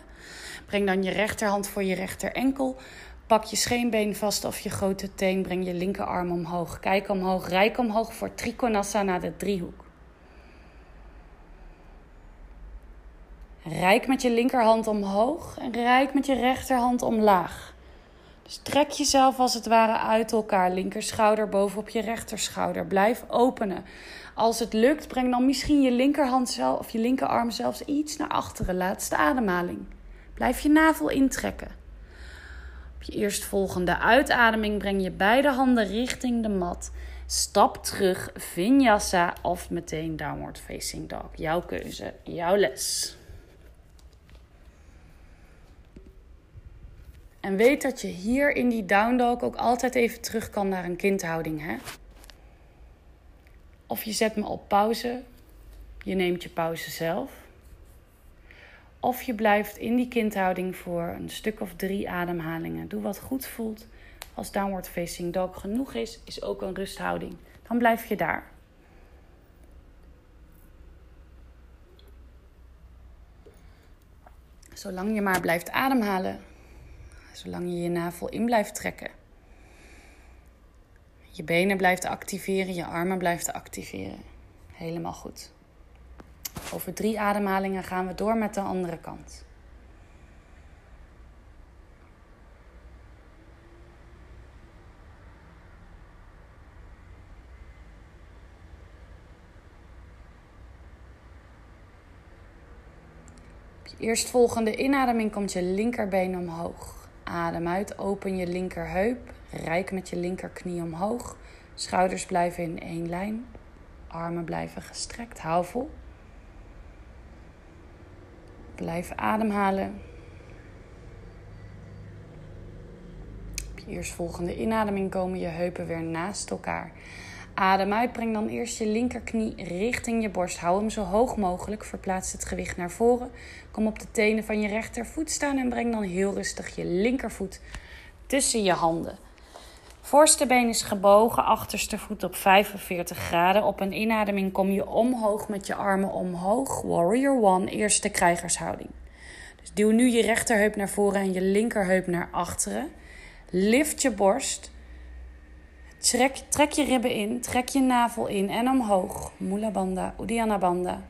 [0.72, 2.76] Breng dan je rechterhand voor je rechter enkel.
[3.26, 5.42] Pak je scheenbeen vast of je grote teen.
[5.42, 6.80] Breng je linkerarm omhoog.
[6.80, 7.48] Kijk omhoog.
[7.48, 9.84] Rijk omhoog voor Trikonasana, de driehoek.
[13.62, 17.74] Rijk met je linkerhand omhoog en rijk met je rechterhand omlaag.
[18.42, 20.70] Dus trek jezelf als het ware uit elkaar.
[20.70, 22.86] Linkerschouder bovenop je rechterschouder.
[22.86, 23.84] Blijf openen.
[24.34, 28.28] Als het lukt, breng dan misschien je linkerhand zelf, of je linkerarm zelfs iets naar
[28.28, 28.76] achteren.
[28.76, 29.86] Laatste ademhaling.
[30.34, 31.68] Blijf je navel intrekken.
[32.94, 36.90] Op je eerstvolgende uitademing breng je beide handen richting de mat.
[37.26, 41.28] Stap terug, vinyasa of meteen downward facing dog.
[41.34, 43.16] Jouw keuze, jouw les.
[47.40, 50.84] En weet dat je hier in die down dog ook altijd even terug kan naar
[50.84, 51.60] een kindhouding.
[51.60, 51.76] Hè?
[53.86, 55.22] Of je zet me op pauze.
[56.04, 57.41] Je neemt je pauze zelf.
[59.04, 62.88] Of je blijft in die kindhouding voor een stuk of drie ademhalingen.
[62.88, 63.86] Doe wat goed voelt.
[64.34, 67.36] Als downward facing dog genoeg is, is ook een rusthouding.
[67.68, 68.50] Dan blijf je daar.
[74.72, 76.40] Zolang je maar blijft ademhalen,
[77.32, 79.10] zolang je je navel in blijft trekken.
[81.30, 84.22] Je benen blijft activeren, je armen blijft activeren.
[84.72, 85.52] Helemaal goed.
[86.74, 89.44] Over drie ademhalingen gaan we door met de andere kant.
[103.80, 107.08] Op je eerstvolgende inademing komt je linkerbeen omhoog.
[107.24, 109.32] Adem uit, open je linkerheup.
[109.50, 111.36] Rijk met je linkerknie omhoog.
[111.74, 113.46] Schouders blijven in één lijn.
[114.08, 115.40] Armen blijven gestrekt.
[115.40, 115.90] Hou vol.
[118.82, 120.00] Blijf ademhalen.
[123.70, 126.92] Op je eerstvolgende inademing komen je heupen weer naast elkaar.
[127.54, 130.58] Adem uit, breng dan eerst je linkerknie richting je borst.
[130.58, 131.84] Hou hem zo hoog mogelijk.
[131.84, 133.30] Verplaats het gewicht naar voren.
[133.70, 137.60] Kom op de tenen van je rechtervoet staan en breng dan heel rustig je linkervoet
[138.26, 139.18] tussen je handen.
[140.04, 143.64] Voorste been is gebogen, achterste voet op 45 graden.
[143.64, 146.80] Op een inademing kom je omhoog met je armen omhoog.
[146.80, 148.90] Warrior One, eerste krijgershouding.
[149.60, 152.92] Dus duw nu je rechterheup naar voren en je linkerheup naar achteren.
[153.50, 154.70] Lift je borst.
[155.98, 159.32] Trek, trek je ribben in, trek je navel in en omhoog.
[159.36, 161.02] Mula Bandha, Uddiyana Bandha.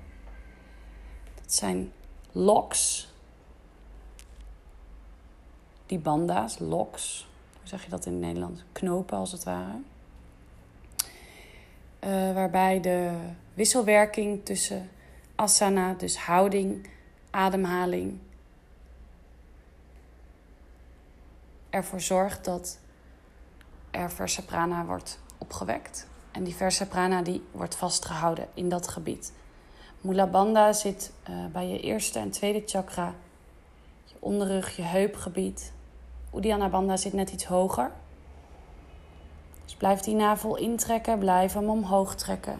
[1.35, 1.93] Dat zijn
[2.33, 3.13] locks.
[5.87, 7.31] Die banda's, locks
[7.73, 8.65] zeg je dat in het Nederlands?
[8.73, 9.81] Knopen als het ware.
[12.05, 13.19] Uh, waarbij de
[13.55, 14.91] wisselwerking tussen
[15.35, 16.89] asana, dus houding,
[17.31, 18.19] ademhaling,
[21.71, 22.79] ervoor zorgt dat
[23.91, 26.07] er versa prana wordt opgewekt.
[26.31, 29.33] En die versa prana die wordt vastgehouden in dat gebied.
[30.01, 33.15] Mula Bandha zit uh, bij je eerste en tweede chakra,
[34.05, 35.73] je onderrug, je heupgebied,
[36.35, 37.91] Uddiyana Bandha zit net iets hoger.
[39.65, 42.57] Dus blijf die navel intrekken, blijf hem omhoog trekken.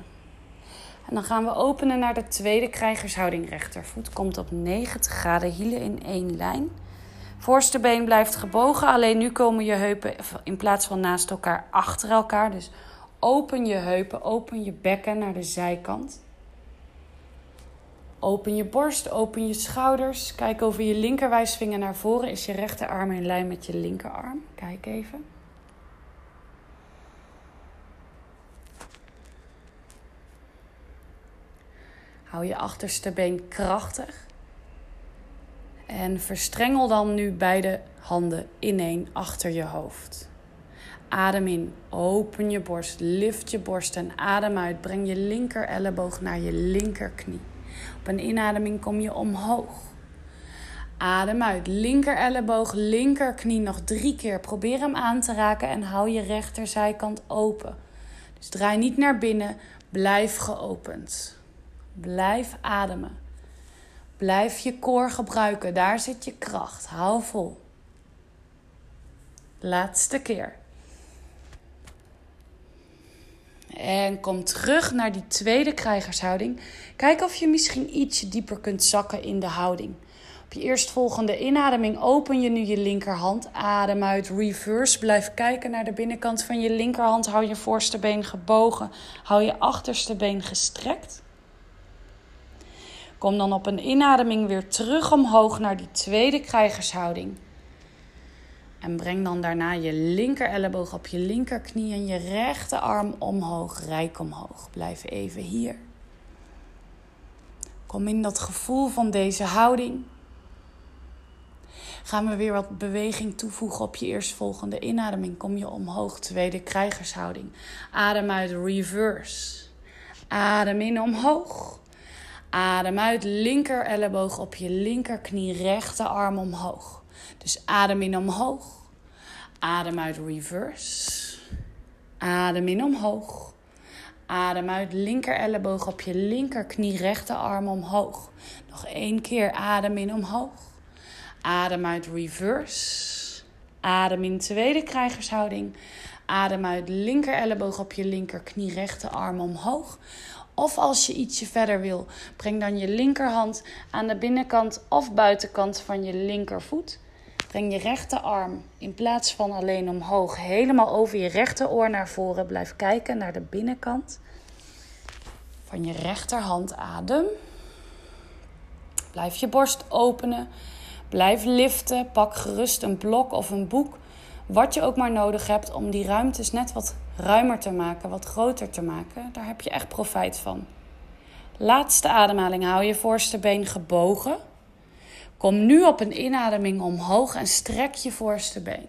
[1.09, 3.49] En dan gaan we openen naar de tweede krijgershouding.
[3.49, 6.71] Rechtervoet komt op 90 graden, hielen in één lijn.
[7.39, 10.15] Voorste been blijft gebogen, alleen nu komen je heupen
[10.45, 12.51] in plaats van naast elkaar achter elkaar.
[12.51, 12.71] Dus
[13.19, 16.23] open je heupen, open je bekken naar de zijkant.
[18.25, 20.35] Open je borst, open je schouders.
[20.35, 22.31] Kijk over je linkerwijsvinger naar voren.
[22.31, 24.45] Is je rechterarm in lijn met je linkerarm?
[24.55, 25.25] Kijk even.
[32.25, 34.27] Hou je achterste been krachtig.
[35.87, 40.29] En verstrengel dan nu beide handen ineen achter je hoofd.
[41.09, 44.81] Adem in, open je borst, lift je borst en adem uit.
[44.81, 47.41] Breng je linker elleboog naar je linkerknie.
[48.03, 49.81] Op een inademing kom je omhoog.
[50.97, 54.41] Adem uit, linker elleboog, linkerknie nog drie keer.
[54.41, 57.77] Probeer hem aan te raken en hou je rechterzijkant open.
[58.39, 59.57] Dus draai niet naar binnen,
[59.89, 61.37] blijf geopend.
[61.93, 63.19] Blijf ademen.
[64.17, 66.87] Blijf je koor gebruiken, daar zit je kracht.
[66.87, 67.61] Hou vol.
[69.59, 70.55] Laatste keer.
[73.77, 76.61] En kom terug naar die tweede krijgershouding.
[76.97, 79.95] Kijk of je misschien ietsje dieper kunt zakken in de houding.
[80.45, 83.49] Op je eerstvolgende inademing open je nu je linkerhand.
[83.53, 84.99] Adem uit, reverse.
[84.99, 87.27] Blijf kijken naar de binnenkant van je linkerhand.
[87.27, 88.91] Hou je voorste been gebogen.
[89.23, 91.23] Hou je achterste been gestrekt.
[93.19, 97.39] Kom dan op een inademing weer terug omhoog naar die tweede krijgershouding.
[98.83, 104.19] En breng dan daarna je linker elleboog op je linkerknie en je rechterarm omhoog, rijk
[104.19, 104.71] omhoog.
[104.71, 105.77] Blijf even hier.
[107.87, 110.05] Kom in dat gevoel van deze houding.
[112.03, 115.37] Gaan we weer wat beweging toevoegen op je eerstvolgende inademing.
[115.37, 117.53] Kom je omhoog, tweede krijgershouding.
[117.91, 119.65] Adem uit, reverse.
[120.29, 121.79] Adem in omhoog.
[122.51, 127.02] Adem uit, linker elleboog op je linkerknie, rechterarm omhoog.
[127.43, 128.65] Dus adem in omhoog.
[129.59, 131.39] Adem uit reverse.
[132.19, 133.55] Adem in omhoog.
[134.27, 138.31] Adem uit linker elleboog op je linkerknie, rechterarm omhoog.
[138.71, 140.51] Nog één keer adem in omhoog.
[141.41, 143.43] Adem uit reverse.
[143.81, 145.77] Adem in tweede krijgershouding.
[146.27, 149.99] Adem uit linker elleboog op je linkerknie, rechterarm omhoog.
[150.55, 155.81] Of als je ietsje verder wil, breng dan je linkerhand aan de binnenkant of buitenkant
[155.81, 157.01] van je linkervoet.
[157.53, 162.47] Breng je rechterarm in plaats van alleen omhoog helemaal over je rechteroor naar voren.
[162.47, 164.21] Blijf kijken naar de binnenkant
[165.65, 166.77] van je rechterhand.
[166.77, 167.25] Adem.
[169.11, 170.49] Blijf je borst openen.
[171.09, 172.11] Blijf liften.
[172.13, 173.99] Pak gerust een blok of een boek.
[174.47, 178.25] Wat je ook maar nodig hebt om die ruimtes net wat ruimer te maken, wat
[178.25, 179.31] groter te maken.
[179.33, 180.67] Daar heb je echt profijt van.
[181.57, 182.65] Laatste ademhaling.
[182.65, 184.37] Hou je voorste been gebogen.
[185.43, 188.89] Kom nu op een inademing omhoog en strek je voorste been.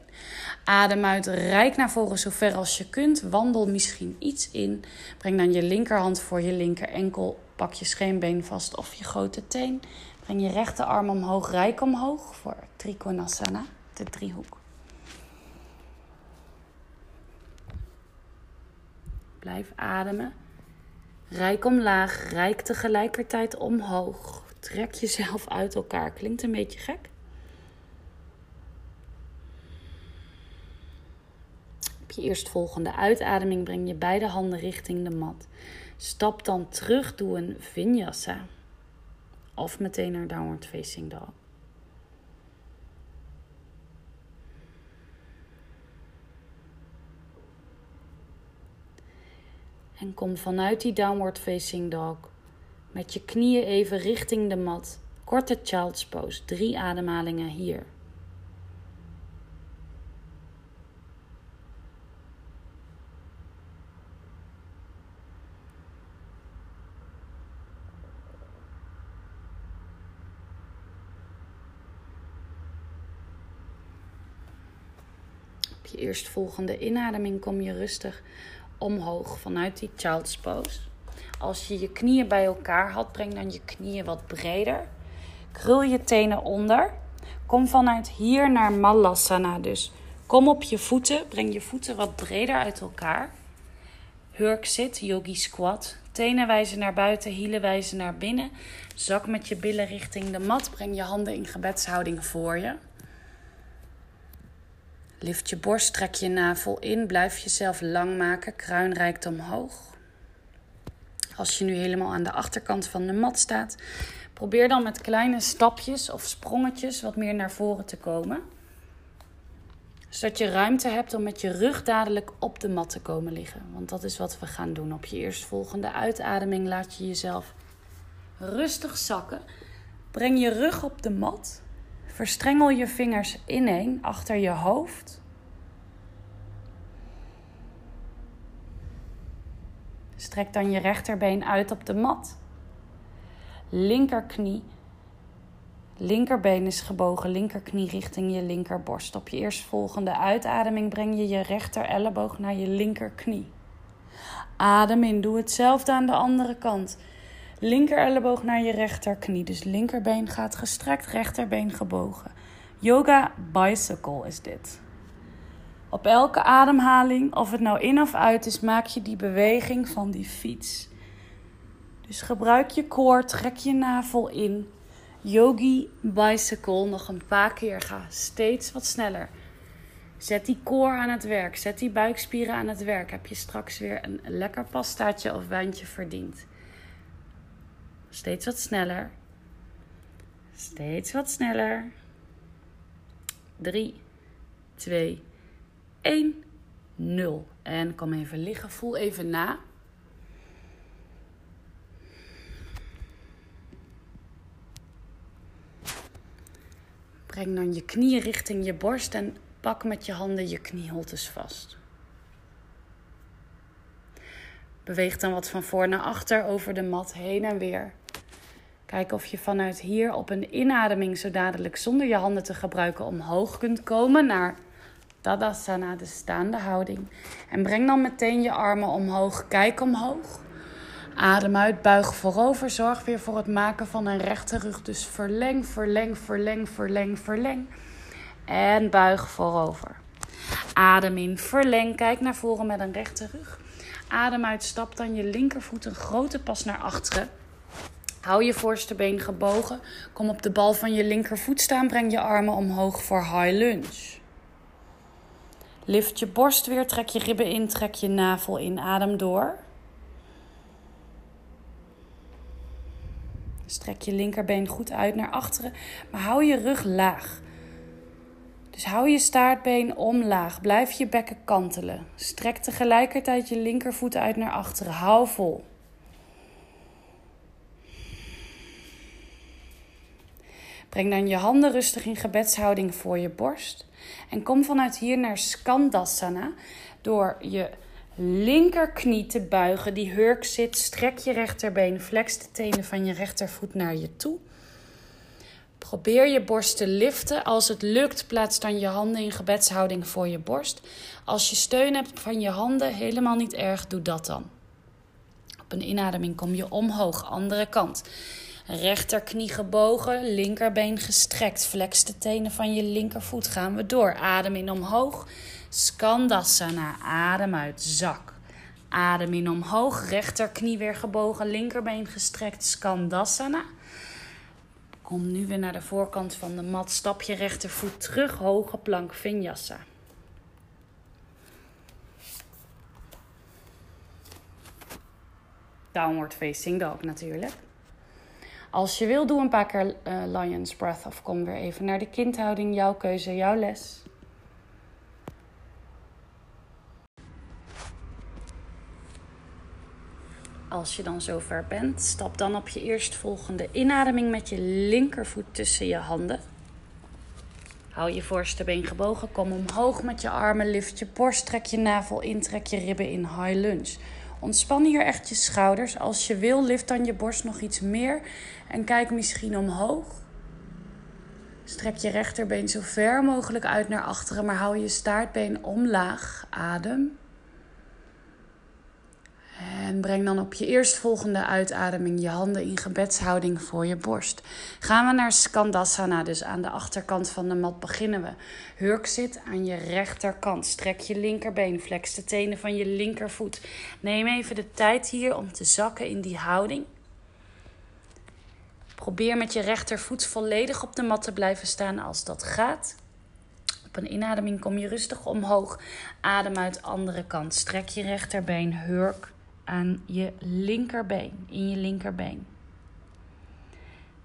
[0.64, 3.22] Adem uit, rijk naar voren zo ver als je kunt.
[3.22, 4.84] Wandel misschien iets in.
[5.18, 7.40] Breng dan je linkerhand voor je linker enkel.
[7.56, 9.82] Pak je scheenbeen vast of je grote teen.
[10.20, 14.58] Breng je rechterarm omhoog, rijk omhoog voor Trikonasana, de driehoek.
[19.40, 20.34] Blijf ademen.
[21.30, 24.43] Rijk omlaag, rijk tegelijkertijd omhoog.
[24.64, 26.12] Trek jezelf uit elkaar.
[26.12, 27.10] Klinkt een beetje gek.
[32.02, 35.48] Op je eerstvolgende uitademing breng je beide handen richting de mat.
[35.98, 38.46] Stap dan terug, doe een vinyasa.
[39.54, 41.30] Of meteen naar downward facing dog.
[50.00, 52.32] En kom vanuit die downward facing dog
[52.94, 55.00] met je knieën even richting de mat.
[55.24, 56.46] Korte child's pose.
[56.46, 57.86] Drie ademhalingen hier.
[75.78, 78.24] Op je eerstvolgende inademing kom je rustig
[78.78, 80.93] omhoog vanuit die child's pose.
[81.44, 84.88] Als je je knieën bij elkaar had, breng dan je knieën wat breder.
[85.52, 86.94] Krul je tenen onder.
[87.46, 89.60] Kom vanuit hier naar Malasana.
[89.60, 89.92] Dus
[90.26, 91.28] kom op je voeten.
[91.28, 93.30] Breng je voeten wat breder uit elkaar.
[94.32, 95.98] Hurk zit, yogi squat.
[96.12, 98.52] Tenen wijzen naar buiten, hielen wijzen naar binnen.
[98.96, 100.70] Zak met je billen richting de mat.
[100.72, 102.76] Breng je handen in gebedshouding voor je.
[105.20, 107.08] Lift je borst, trek je navel in.
[107.08, 108.56] Blijf jezelf lang maken.
[108.56, 109.93] Kruin reikt omhoog.
[111.38, 113.76] Als je nu helemaal aan de achterkant van de mat staat,
[114.34, 118.42] probeer dan met kleine stapjes of sprongetjes wat meer naar voren te komen.
[120.10, 123.62] Zodat je ruimte hebt om met je rug dadelijk op de mat te komen liggen.
[123.74, 124.94] Want dat is wat we gaan doen.
[124.94, 127.54] Op je eerstvolgende uitademing laat je jezelf
[128.38, 129.42] rustig zakken.
[130.12, 131.62] Breng je rug op de mat.
[132.06, 135.22] Verstrengel je vingers ineen achter je hoofd.
[140.24, 142.38] Strek dan je rechterbeen uit op de mat.
[143.70, 144.64] Linkerknie
[145.98, 149.16] Linkerbeen is gebogen, linkerknie richting je linkerborst.
[149.16, 153.48] Op je eerstvolgende uitademing breng je je rechter elleboog naar je linkerknie.
[154.58, 156.98] Adem in, doe hetzelfde aan de andere kant.
[157.60, 159.44] Linker elleboog naar je rechterknie.
[159.44, 162.32] Dus linkerbeen gaat gestrekt, rechterbeen gebogen.
[162.80, 164.82] Yoga bicycle is dit.
[165.94, 170.12] Op elke ademhaling, of het nou in of uit is, maak je die beweging van
[170.12, 170.88] die fiets.
[172.08, 174.70] Dus gebruik je koor, trek je navel in.
[175.22, 177.82] Yogi bicycle nog een paar keer.
[177.82, 179.30] Ga steeds wat sneller.
[180.18, 181.56] Zet die koor aan het werk.
[181.56, 183.12] Zet die buikspieren aan het werk.
[183.12, 186.46] Heb je straks weer een lekker pastaatje of wijntje verdiend.
[188.10, 189.12] Steeds wat sneller.
[190.56, 191.92] Steeds wat sneller.
[193.58, 194.02] 3,
[194.76, 195.24] 2,
[196.04, 196.44] 1,
[196.96, 197.48] 0.
[197.62, 198.70] En kom even liggen.
[198.70, 199.60] Voel even na.
[207.26, 211.78] Breng dan je knieën richting je borst en pak met je handen je knieholtes vast.
[214.84, 217.94] Beweeg dan wat van voor naar achter over de mat heen en weer.
[218.86, 223.06] Kijk of je vanuit hier op een inademing zo dadelijk zonder je handen te gebruiken
[223.06, 224.56] omhoog kunt komen naar
[225.24, 227.10] Tadasana, de staande houding.
[227.50, 229.48] En breng dan meteen je armen omhoog.
[229.48, 230.40] Kijk omhoog.
[231.16, 232.70] Adem uit, buig voorover.
[232.70, 234.82] Zorg weer voor het maken van een rechte rug.
[234.82, 237.68] Dus verleng, verleng, verleng, verleng, verleng.
[238.46, 239.96] En buig voorover.
[240.74, 241.96] Adem in, verleng.
[241.96, 243.60] Kijk naar voren met een rechte rug.
[244.08, 247.30] Adem uit, stap dan je linkervoet een grote pas naar achteren.
[248.22, 249.80] Hou je voorste been gebogen.
[250.14, 251.88] Kom op de bal van je linkervoet staan.
[251.88, 254.22] Breng je armen omhoog voor high lunge.
[255.86, 258.80] Lift je borst weer, trek je ribben in, trek je navel in.
[258.80, 259.58] Adem door.
[263.66, 265.74] Strek je linkerbeen goed uit naar achteren,
[266.12, 267.42] maar hou je rug laag.
[268.70, 270.62] Dus hou je staartbeen omlaag.
[270.62, 272.06] Blijf je bekken kantelen.
[272.16, 274.94] Strek tegelijkertijd je linkervoet uit naar achteren.
[274.94, 275.64] Hou vol.
[280.90, 283.88] Breng dan je handen rustig in gebedshouding voor je borst.
[284.30, 286.52] En kom vanuit hier naar Skandasana.
[287.02, 287.70] Door je
[288.16, 289.94] linkerknie te buigen.
[289.94, 290.78] Die hurk zit.
[290.78, 292.02] Strek je rechterbeen.
[292.02, 294.38] Flex de tenen van je rechtervoet naar je toe.
[295.78, 297.44] Probeer je borst te liften.
[297.44, 300.82] Als het lukt, plaats dan je handen in gebedshouding voor je borst.
[301.26, 304.50] Als je steun hebt van je handen, helemaal niet erg, doe dat dan.
[305.62, 308.04] Op een inademing kom je omhoog, andere kant.
[308.66, 311.66] Rechterknie gebogen, linkerbeen gestrekt.
[311.66, 313.48] Flex de tenen van je linkervoet.
[313.48, 314.14] Gaan we door.
[314.16, 315.28] Adem in omhoog.
[315.70, 316.96] Skandasana.
[317.02, 317.82] Adem uit.
[317.82, 318.34] Zak.
[318.90, 320.10] Adem in omhoog.
[320.10, 321.48] Rechterknie weer gebogen.
[321.48, 322.64] Linkerbeen gestrekt.
[322.64, 323.64] Skandasana.
[325.02, 326.92] Kom nu weer naar de voorkant van de mat.
[326.92, 328.38] Stap je rechtervoet terug.
[328.38, 329.78] Hoge plank vinyasa.
[335.92, 337.63] Downward facing dog natuurlijk.
[338.74, 342.00] Als je wil, doe een paar keer uh, Lion's Breath of kom weer even naar
[342.00, 342.76] de kindhouding.
[342.76, 344.04] Jouw keuze, jouw les.
[350.70, 355.88] Als je dan zover bent, stap dan op je eerstvolgende inademing met je linkervoet tussen
[355.88, 356.40] je handen.
[357.90, 361.78] Hou je voorste been gebogen, kom omhoog met je armen, lift je borst, trek je
[361.78, 363.98] navel in, trek je ribben in high lunge.
[364.44, 366.00] Ontspan hier echt je schouders.
[366.00, 368.22] Als je wil, lift dan je borst nog iets meer
[368.70, 370.06] en kijk misschien omhoog.
[371.64, 376.48] Strek je rechterbeen zo ver mogelijk uit naar achteren, maar hou je staartbeen omlaag.
[376.50, 377.18] Adem.
[379.58, 384.42] En breng dan op je eerstvolgende uitademing je handen in gebedshouding voor je borst.
[384.80, 388.30] Gaan we naar Skandasana, dus aan de achterkant van de mat beginnen we.
[388.76, 390.66] Hurk zit aan je rechterkant.
[390.66, 393.62] Strek je linkerbeen, flex de tenen van je linkervoet.
[394.00, 396.86] Neem even de tijd hier om te zakken in die houding.
[398.96, 402.96] Probeer met je rechtervoet volledig op de mat te blijven staan als dat gaat.
[403.86, 405.80] Op een inademing kom je rustig omhoog.
[406.22, 407.54] Adem uit andere kant.
[407.54, 409.33] Strek je rechterbeen, hurk
[409.64, 412.46] aan je linkerbeen, in je linkerbeen.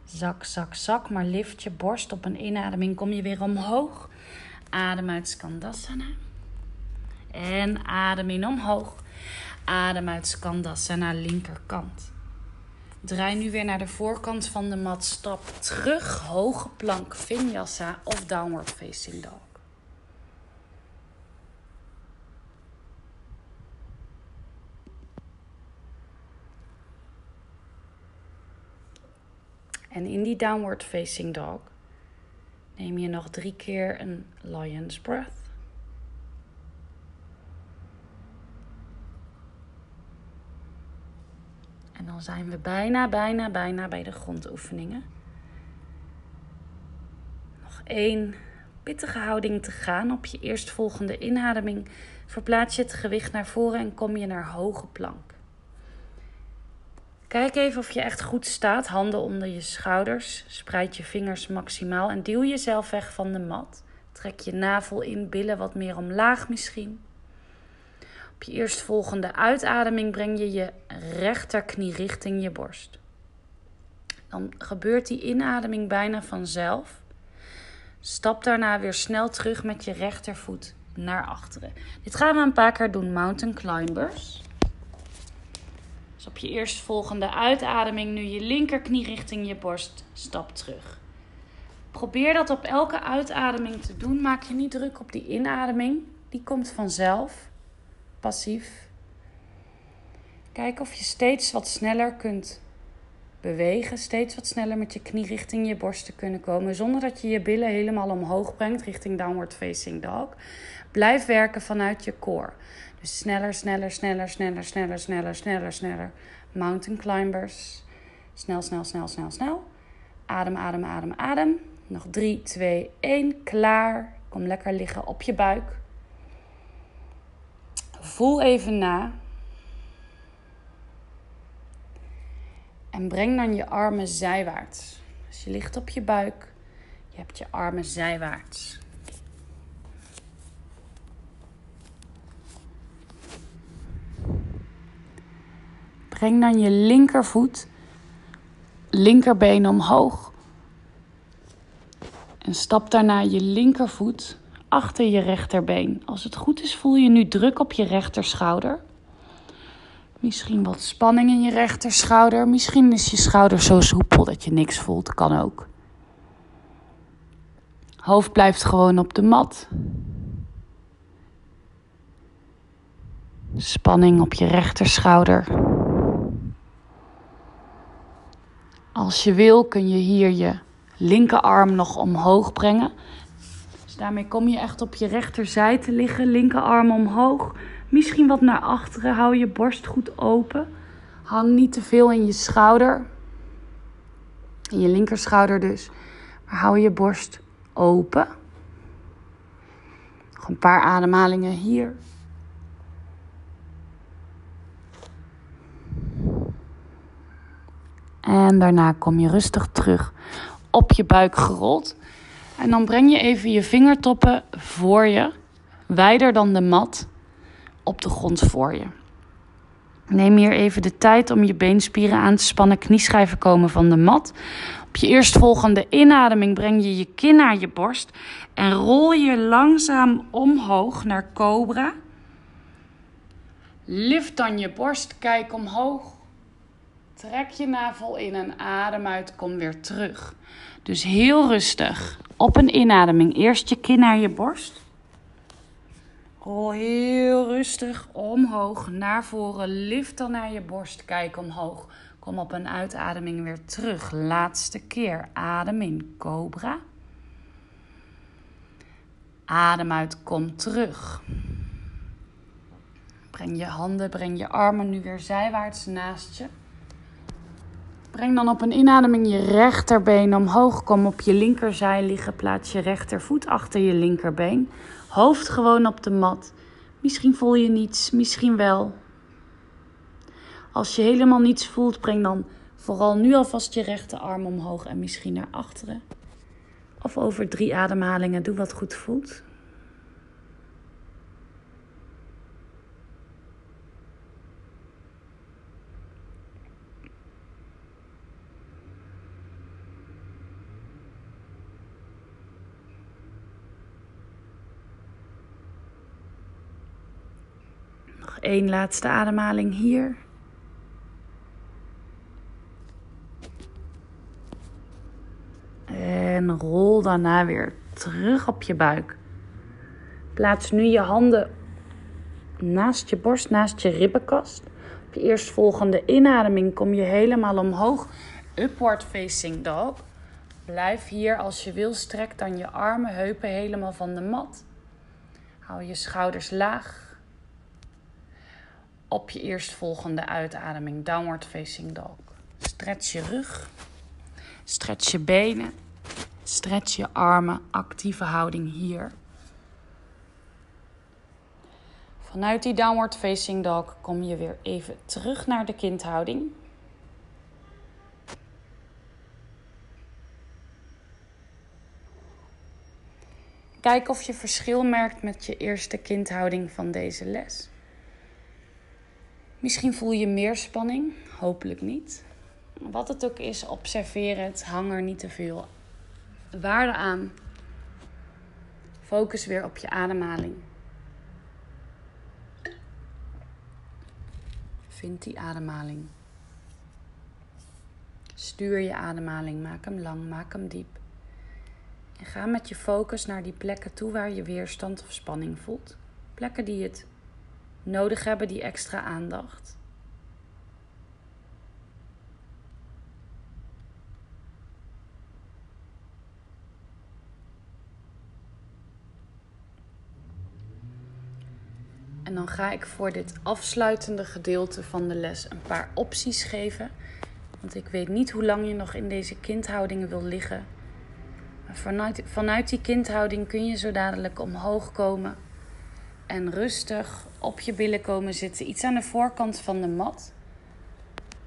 [0.04, 2.96] Zak, zak, zak, maar lift je borst op een inademing.
[2.96, 4.08] Kom je weer omhoog.
[4.70, 6.04] Adem uit Skandasana.
[7.30, 8.94] En adem in omhoog.
[9.64, 12.12] Adem uit Skandasana, linkerkant.
[13.00, 15.04] Draai nu weer naar de voorkant van de mat.
[15.04, 16.18] Stap terug.
[16.18, 19.47] Hoge plank, vinyasa of downward facing dog.
[29.88, 31.60] En in die downward facing dog
[32.76, 35.50] neem je nog drie keer een lion's breath.
[41.92, 45.04] En dan zijn we bijna, bijna, bijna bij de grondoefeningen.
[47.62, 48.34] Nog één
[48.82, 50.10] pittige houding te gaan.
[50.10, 51.88] Op je eerstvolgende inademing
[52.26, 55.27] verplaats je het gewicht naar voren en kom je naar hoge plank.
[57.28, 58.86] Kijk even of je echt goed staat.
[58.86, 60.44] Handen onder je schouders.
[60.46, 63.82] Spreid je vingers maximaal en duw jezelf weg van de mat.
[64.12, 67.00] Trek je navel in, billen wat meer omlaag misschien.
[68.34, 70.72] Op je eerstvolgende uitademing breng je je
[71.18, 72.98] rechterknie richting je borst.
[74.28, 77.00] Dan gebeurt die inademing bijna vanzelf.
[78.00, 81.72] Stap daarna weer snel terug met je rechtervoet naar achteren.
[82.02, 84.42] Dit gaan we een paar keer doen, mountain climbers.
[86.28, 91.00] Op je eerstvolgende uitademing nu je linkerknie richting je borst, stap terug.
[91.90, 94.20] Probeer dat op elke uitademing te doen.
[94.20, 96.02] Maak je niet druk op die inademing.
[96.28, 97.48] Die komt vanzelf,
[98.20, 98.88] passief.
[100.52, 102.60] Kijk of je steeds wat sneller kunt
[103.40, 103.98] bewegen.
[103.98, 106.74] Steeds wat sneller met je knie richting je borst te kunnen komen.
[106.74, 110.36] Zonder dat je je billen helemaal omhoog brengt richting downward facing dog.
[110.90, 112.52] Blijf werken vanuit je core.
[113.00, 116.12] Dus sneller, sneller, sneller, sneller, sneller, sneller, sneller, sneller.
[116.52, 117.84] Mountain climbers.
[118.34, 119.64] Snel, snel, snel, snel, snel.
[120.26, 121.60] Adem, adem, adem, adem.
[121.86, 123.42] Nog 3, 2, 1.
[123.42, 124.12] Klaar.
[124.28, 125.76] Kom lekker liggen op je buik.
[128.00, 129.12] Voel even na.
[132.90, 135.00] En breng dan je armen zijwaarts.
[135.28, 136.52] Dus je ligt op je buik.
[137.08, 138.78] Je hebt je armen zijwaarts.
[146.18, 147.68] Breng dan je linkervoet,
[148.90, 150.32] linkerbeen omhoog.
[152.38, 154.38] En stap daarna je linkervoet
[154.68, 156.02] achter je rechterbeen.
[156.04, 158.80] Als het goed is, voel je nu druk op je rechterschouder.
[160.20, 162.48] Misschien wat spanning in je rechterschouder.
[162.48, 165.14] Misschien is je schouder zo soepel dat je niks voelt.
[165.14, 165.68] Kan ook.
[167.96, 169.68] Hoofd blijft gewoon op de mat.
[173.56, 175.67] Spanning op je rechterschouder.
[178.98, 180.58] Als je wil kun je hier je
[180.96, 182.90] linkerarm nog omhoog brengen.
[183.84, 186.26] Dus daarmee kom je echt op je rechterzij te liggen.
[186.26, 187.54] Linkerarm omhoog.
[187.88, 189.14] Misschien wat naar achteren.
[189.14, 190.68] Hou je borst goed open.
[191.22, 193.06] Hang niet te veel in je schouder.
[194.70, 195.90] In je linkerschouder dus.
[196.44, 197.40] Maar hou je borst
[197.72, 198.28] open.
[200.34, 201.96] Nog een paar ademhalingen hier.
[208.28, 210.12] En daarna kom je rustig terug
[210.70, 211.96] op je buik gerold.
[212.58, 215.32] En dan breng je even je vingertoppen voor je,
[215.86, 217.06] wijder dan de mat,
[217.82, 218.84] op de grond voor je.
[220.06, 222.78] Neem hier even de tijd om je beenspieren aan te spannen.
[222.78, 224.32] Knieschijven komen van de mat.
[224.86, 228.10] Op je eerstvolgende inademing breng je je kin naar je borst
[228.54, 231.92] en rol je langzaam omhoog naar cobra.
[233.84, 236.17] Lift dan je borst, kijk omhoog.
[237.18, 240.34] Trek je navel in en adem uit, kom weer terug.
[240.82, 242.20] Dus heel rustig.
[242.36, 244.80] Op een inademing eerst je kin naar je borst.
[246.38, 249.68] Rol heel rustig omhoog naar voren.
[249.68, 251.04] Lift dan naar je borst.
[251.04, 251.86] Kijk omhoog.
[252.18, 254.10] Kom op een uitademing weer terug.
[254.12, 255.28] Laatste keer.
[255.32, 256.14] Adem in.
[256.18, 256.78] Cobra.
[259.44, 260.22] Adem uit.
[260.22, 261.22] Kom terug.
[263.30, 266.46] Breng je handen, breng je armen nu weer zijwaarts naast je.
[268.18, 270.84] Breng dan op een inademing je rechterbeen omhoog.
[270.84, 272.36] Kom op je linkerzij liggen.
[272.36, 274.70] Plaats je rechtervoet achter je linkerbeen.
[275.08, 276.52] Hoofd gewoon op de mat.
[277.00, 278.94] Misschien voel je niets, misschien wel.
[280.72, 282.44] Als je helemaal niets voelt, breng dan
[282.76, 286.02] vooral nu alvast je rechterarm omhoog en misschien naar achteren.
[287.02, 289.42] Of over drie ademhalingen, doe wat goed voelt.
[308.48, 310.16] Één laatste ademhaling hier.
[315.84, 319.16] En rol daarna weer terug op je buik.
[320.34, 321.50] Plaats nu je handen
[322.58, 324.62] naast je borst, naast je ribbenkast.
[325.06, 328.08] Op je eerstvolgende inademing kom je helemaal omhoog
[328.54, 330.04] upward facing dog.
[330.64, 331.94] Blijf hier als je wil.
[331.94, 334.64] Strek dan je armen, heupen helemaal van de mat.
[335.58, 337.07] Hou je schouders laag.
[339.08, 342.16] Op je eerstvolgende uitademing, downward facing dog.
[342.58, 343.70] Stretch je rug.
[344.64, 345.72] Stretch je benen.
[346.42, 347.60] Stretch je armen.
[347.70, 349.12] Actieve houding hier.
[352.20, 356.52] Vanuit die downward facing dog kom je weer even terug naar de kindhouding.
[363.80, 367.68] Kijk of je verschil merkt met je eerste kindhouding van deze les.
[369.58, 372.24] Misschien voel je meer spanning, hopelijk niet.
[372.80, 374.64] Wat het ook is, observeer het.
[374.64, 375.68] Hang er niet te veel
[376.60, 377.32] waarde aan.
[379.00, 380.54] Focus weer op je ademhaling.
[384.88, 386.06] Vind die ademhaling.
[388.34, 390.98] Stuur je ademhaling, maak hem lang, maak hem diep.
[392.18, 395.96] En ga met je focus naar die plekken toe waar je weerstand of spanning voelt.
[396.34, 397.06] Plekken die het
[397.90, 399.78] nodig hebben, die extra aandacht.
[412.28, 416.90] En dan ga ik voor dit afsluitende gedeelte van de les een paar opties geven.
[417.60, 420.66] Want ik weet niet hoe lang je nog in deze kindhoudingen wil liggen.
[421.72, 425.36] Vanuit, vanuit die kindhouding kun je zo dadelijk omhoog komen.
[426.26, 428.68] En rustig op je billen komen zitten.
[428.68, 430.32] Iets aan de voorkant van de mat.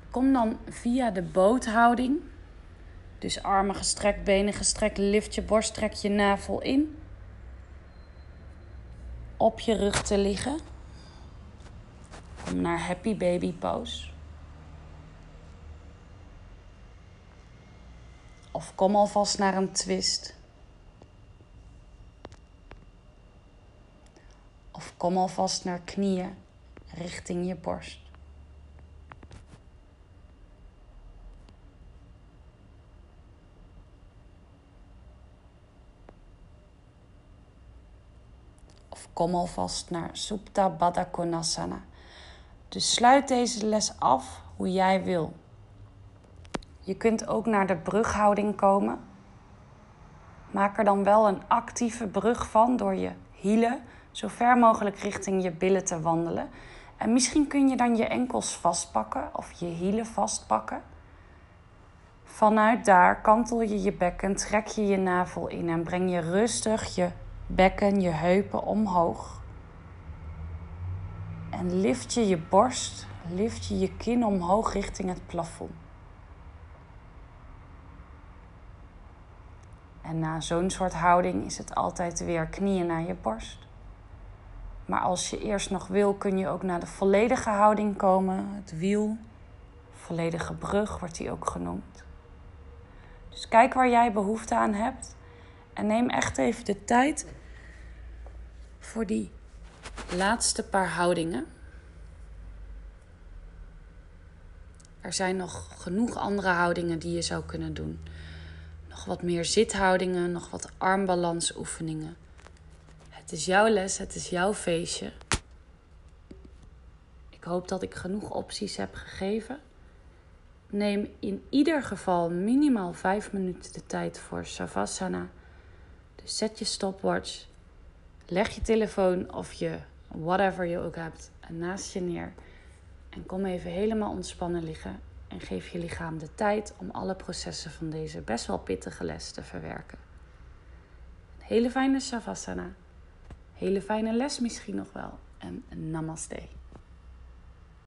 [0.10, 2.20] Kom dan via de boothouding.
[3.20, 4.98] Dus armen gestrekt, benen gestrekt.
[4.98, 6.98] Lift je borst, trek je navel in.
[9.38, 10.60] Op je rug te liggen.
[12.46, 14.10] Kom naar Happy Baby Pose.
[18.52, 20.39] Of kom alvast naar een twist.
[24.82, 26.38] Of kom alvast naar knieën
[26.94, 28.00] richting je borst.
[38.90, 41.82] Of kom alvast naar Supta Baddha Konasana.
[42.70, 45.34] Dus sluit deze les af hoe jij wil.
[46.80, 49.00] Je kunt ook naar de brughouding komen.
[50.52, 55.43] Maak er dan wel een actieve brug van door je hielen zo ver mogelijk richting
[55.43, 56.49] je billen te wandelen.
[56.97, 60.82] En misschien kun je dan je enkels vastpakken of je hielen vastpakken.
[62.24, 66.95] Vanuit daar kantel je je bekken, trek je je navel in en breng je rustig
[66.95, 67.09] je
[67.47, 69.41] bekken, je heupen omhoog.
[71.49, 75.72] En lift je je borst, lift je je kin omhoog richting het plafond.
[80.01, 83.70] En na zo'n soort houding is het altijd weer knieën naar je borst.
[84.86, 88.48] Maar als je eerst nog wil, kun je ook naar de volledige houding komen.
[88.54, 89.18] Het wiel,
[89.94, 92.04] volledige brug wordt die ook genoemd.
[93.30, 95.16] Dus kijk waar jij behoefte aan hebt.
[95.74, 97.28] En neem echt even de tijd
[98.80, 99.32] voor die
[100.16, 101.46] laatste paar houdingen.
[105.02, 108.00] Er zijn nog genoeg andere houdingen die je zou kunnen doen.
[108.90, 112.16] Nog wat meer zithoudingen, nog wat armbalansoefeningen.
[113.32, 115.12] Het is jouw les, het is jouw feestje.
[117.30, 119.60] Ik hoop dat ik genoeg opties heb gegeven.
[120.70, 125.28] Neem in ieder geval minimaal 5 minuten de tijd voor Savasana.
[126.16, 127.46] Dus zet je stopwatch,
[128.26, 132.34] leg je telefoon of je whatever je ook hebt naast je neer.
[133.10, 137.72] En kom even helemaal ontspannen liggen en geef je lichaam de tijd om alle processen
[137.72, 139.98] van deze best wel pittige les te verwerken.
[141.40, 142.74] Een hele fijne Savasana.
[143.62, 145.20] Hele fijne les misschien nog wel.
[145.38, 146.41] En namaste.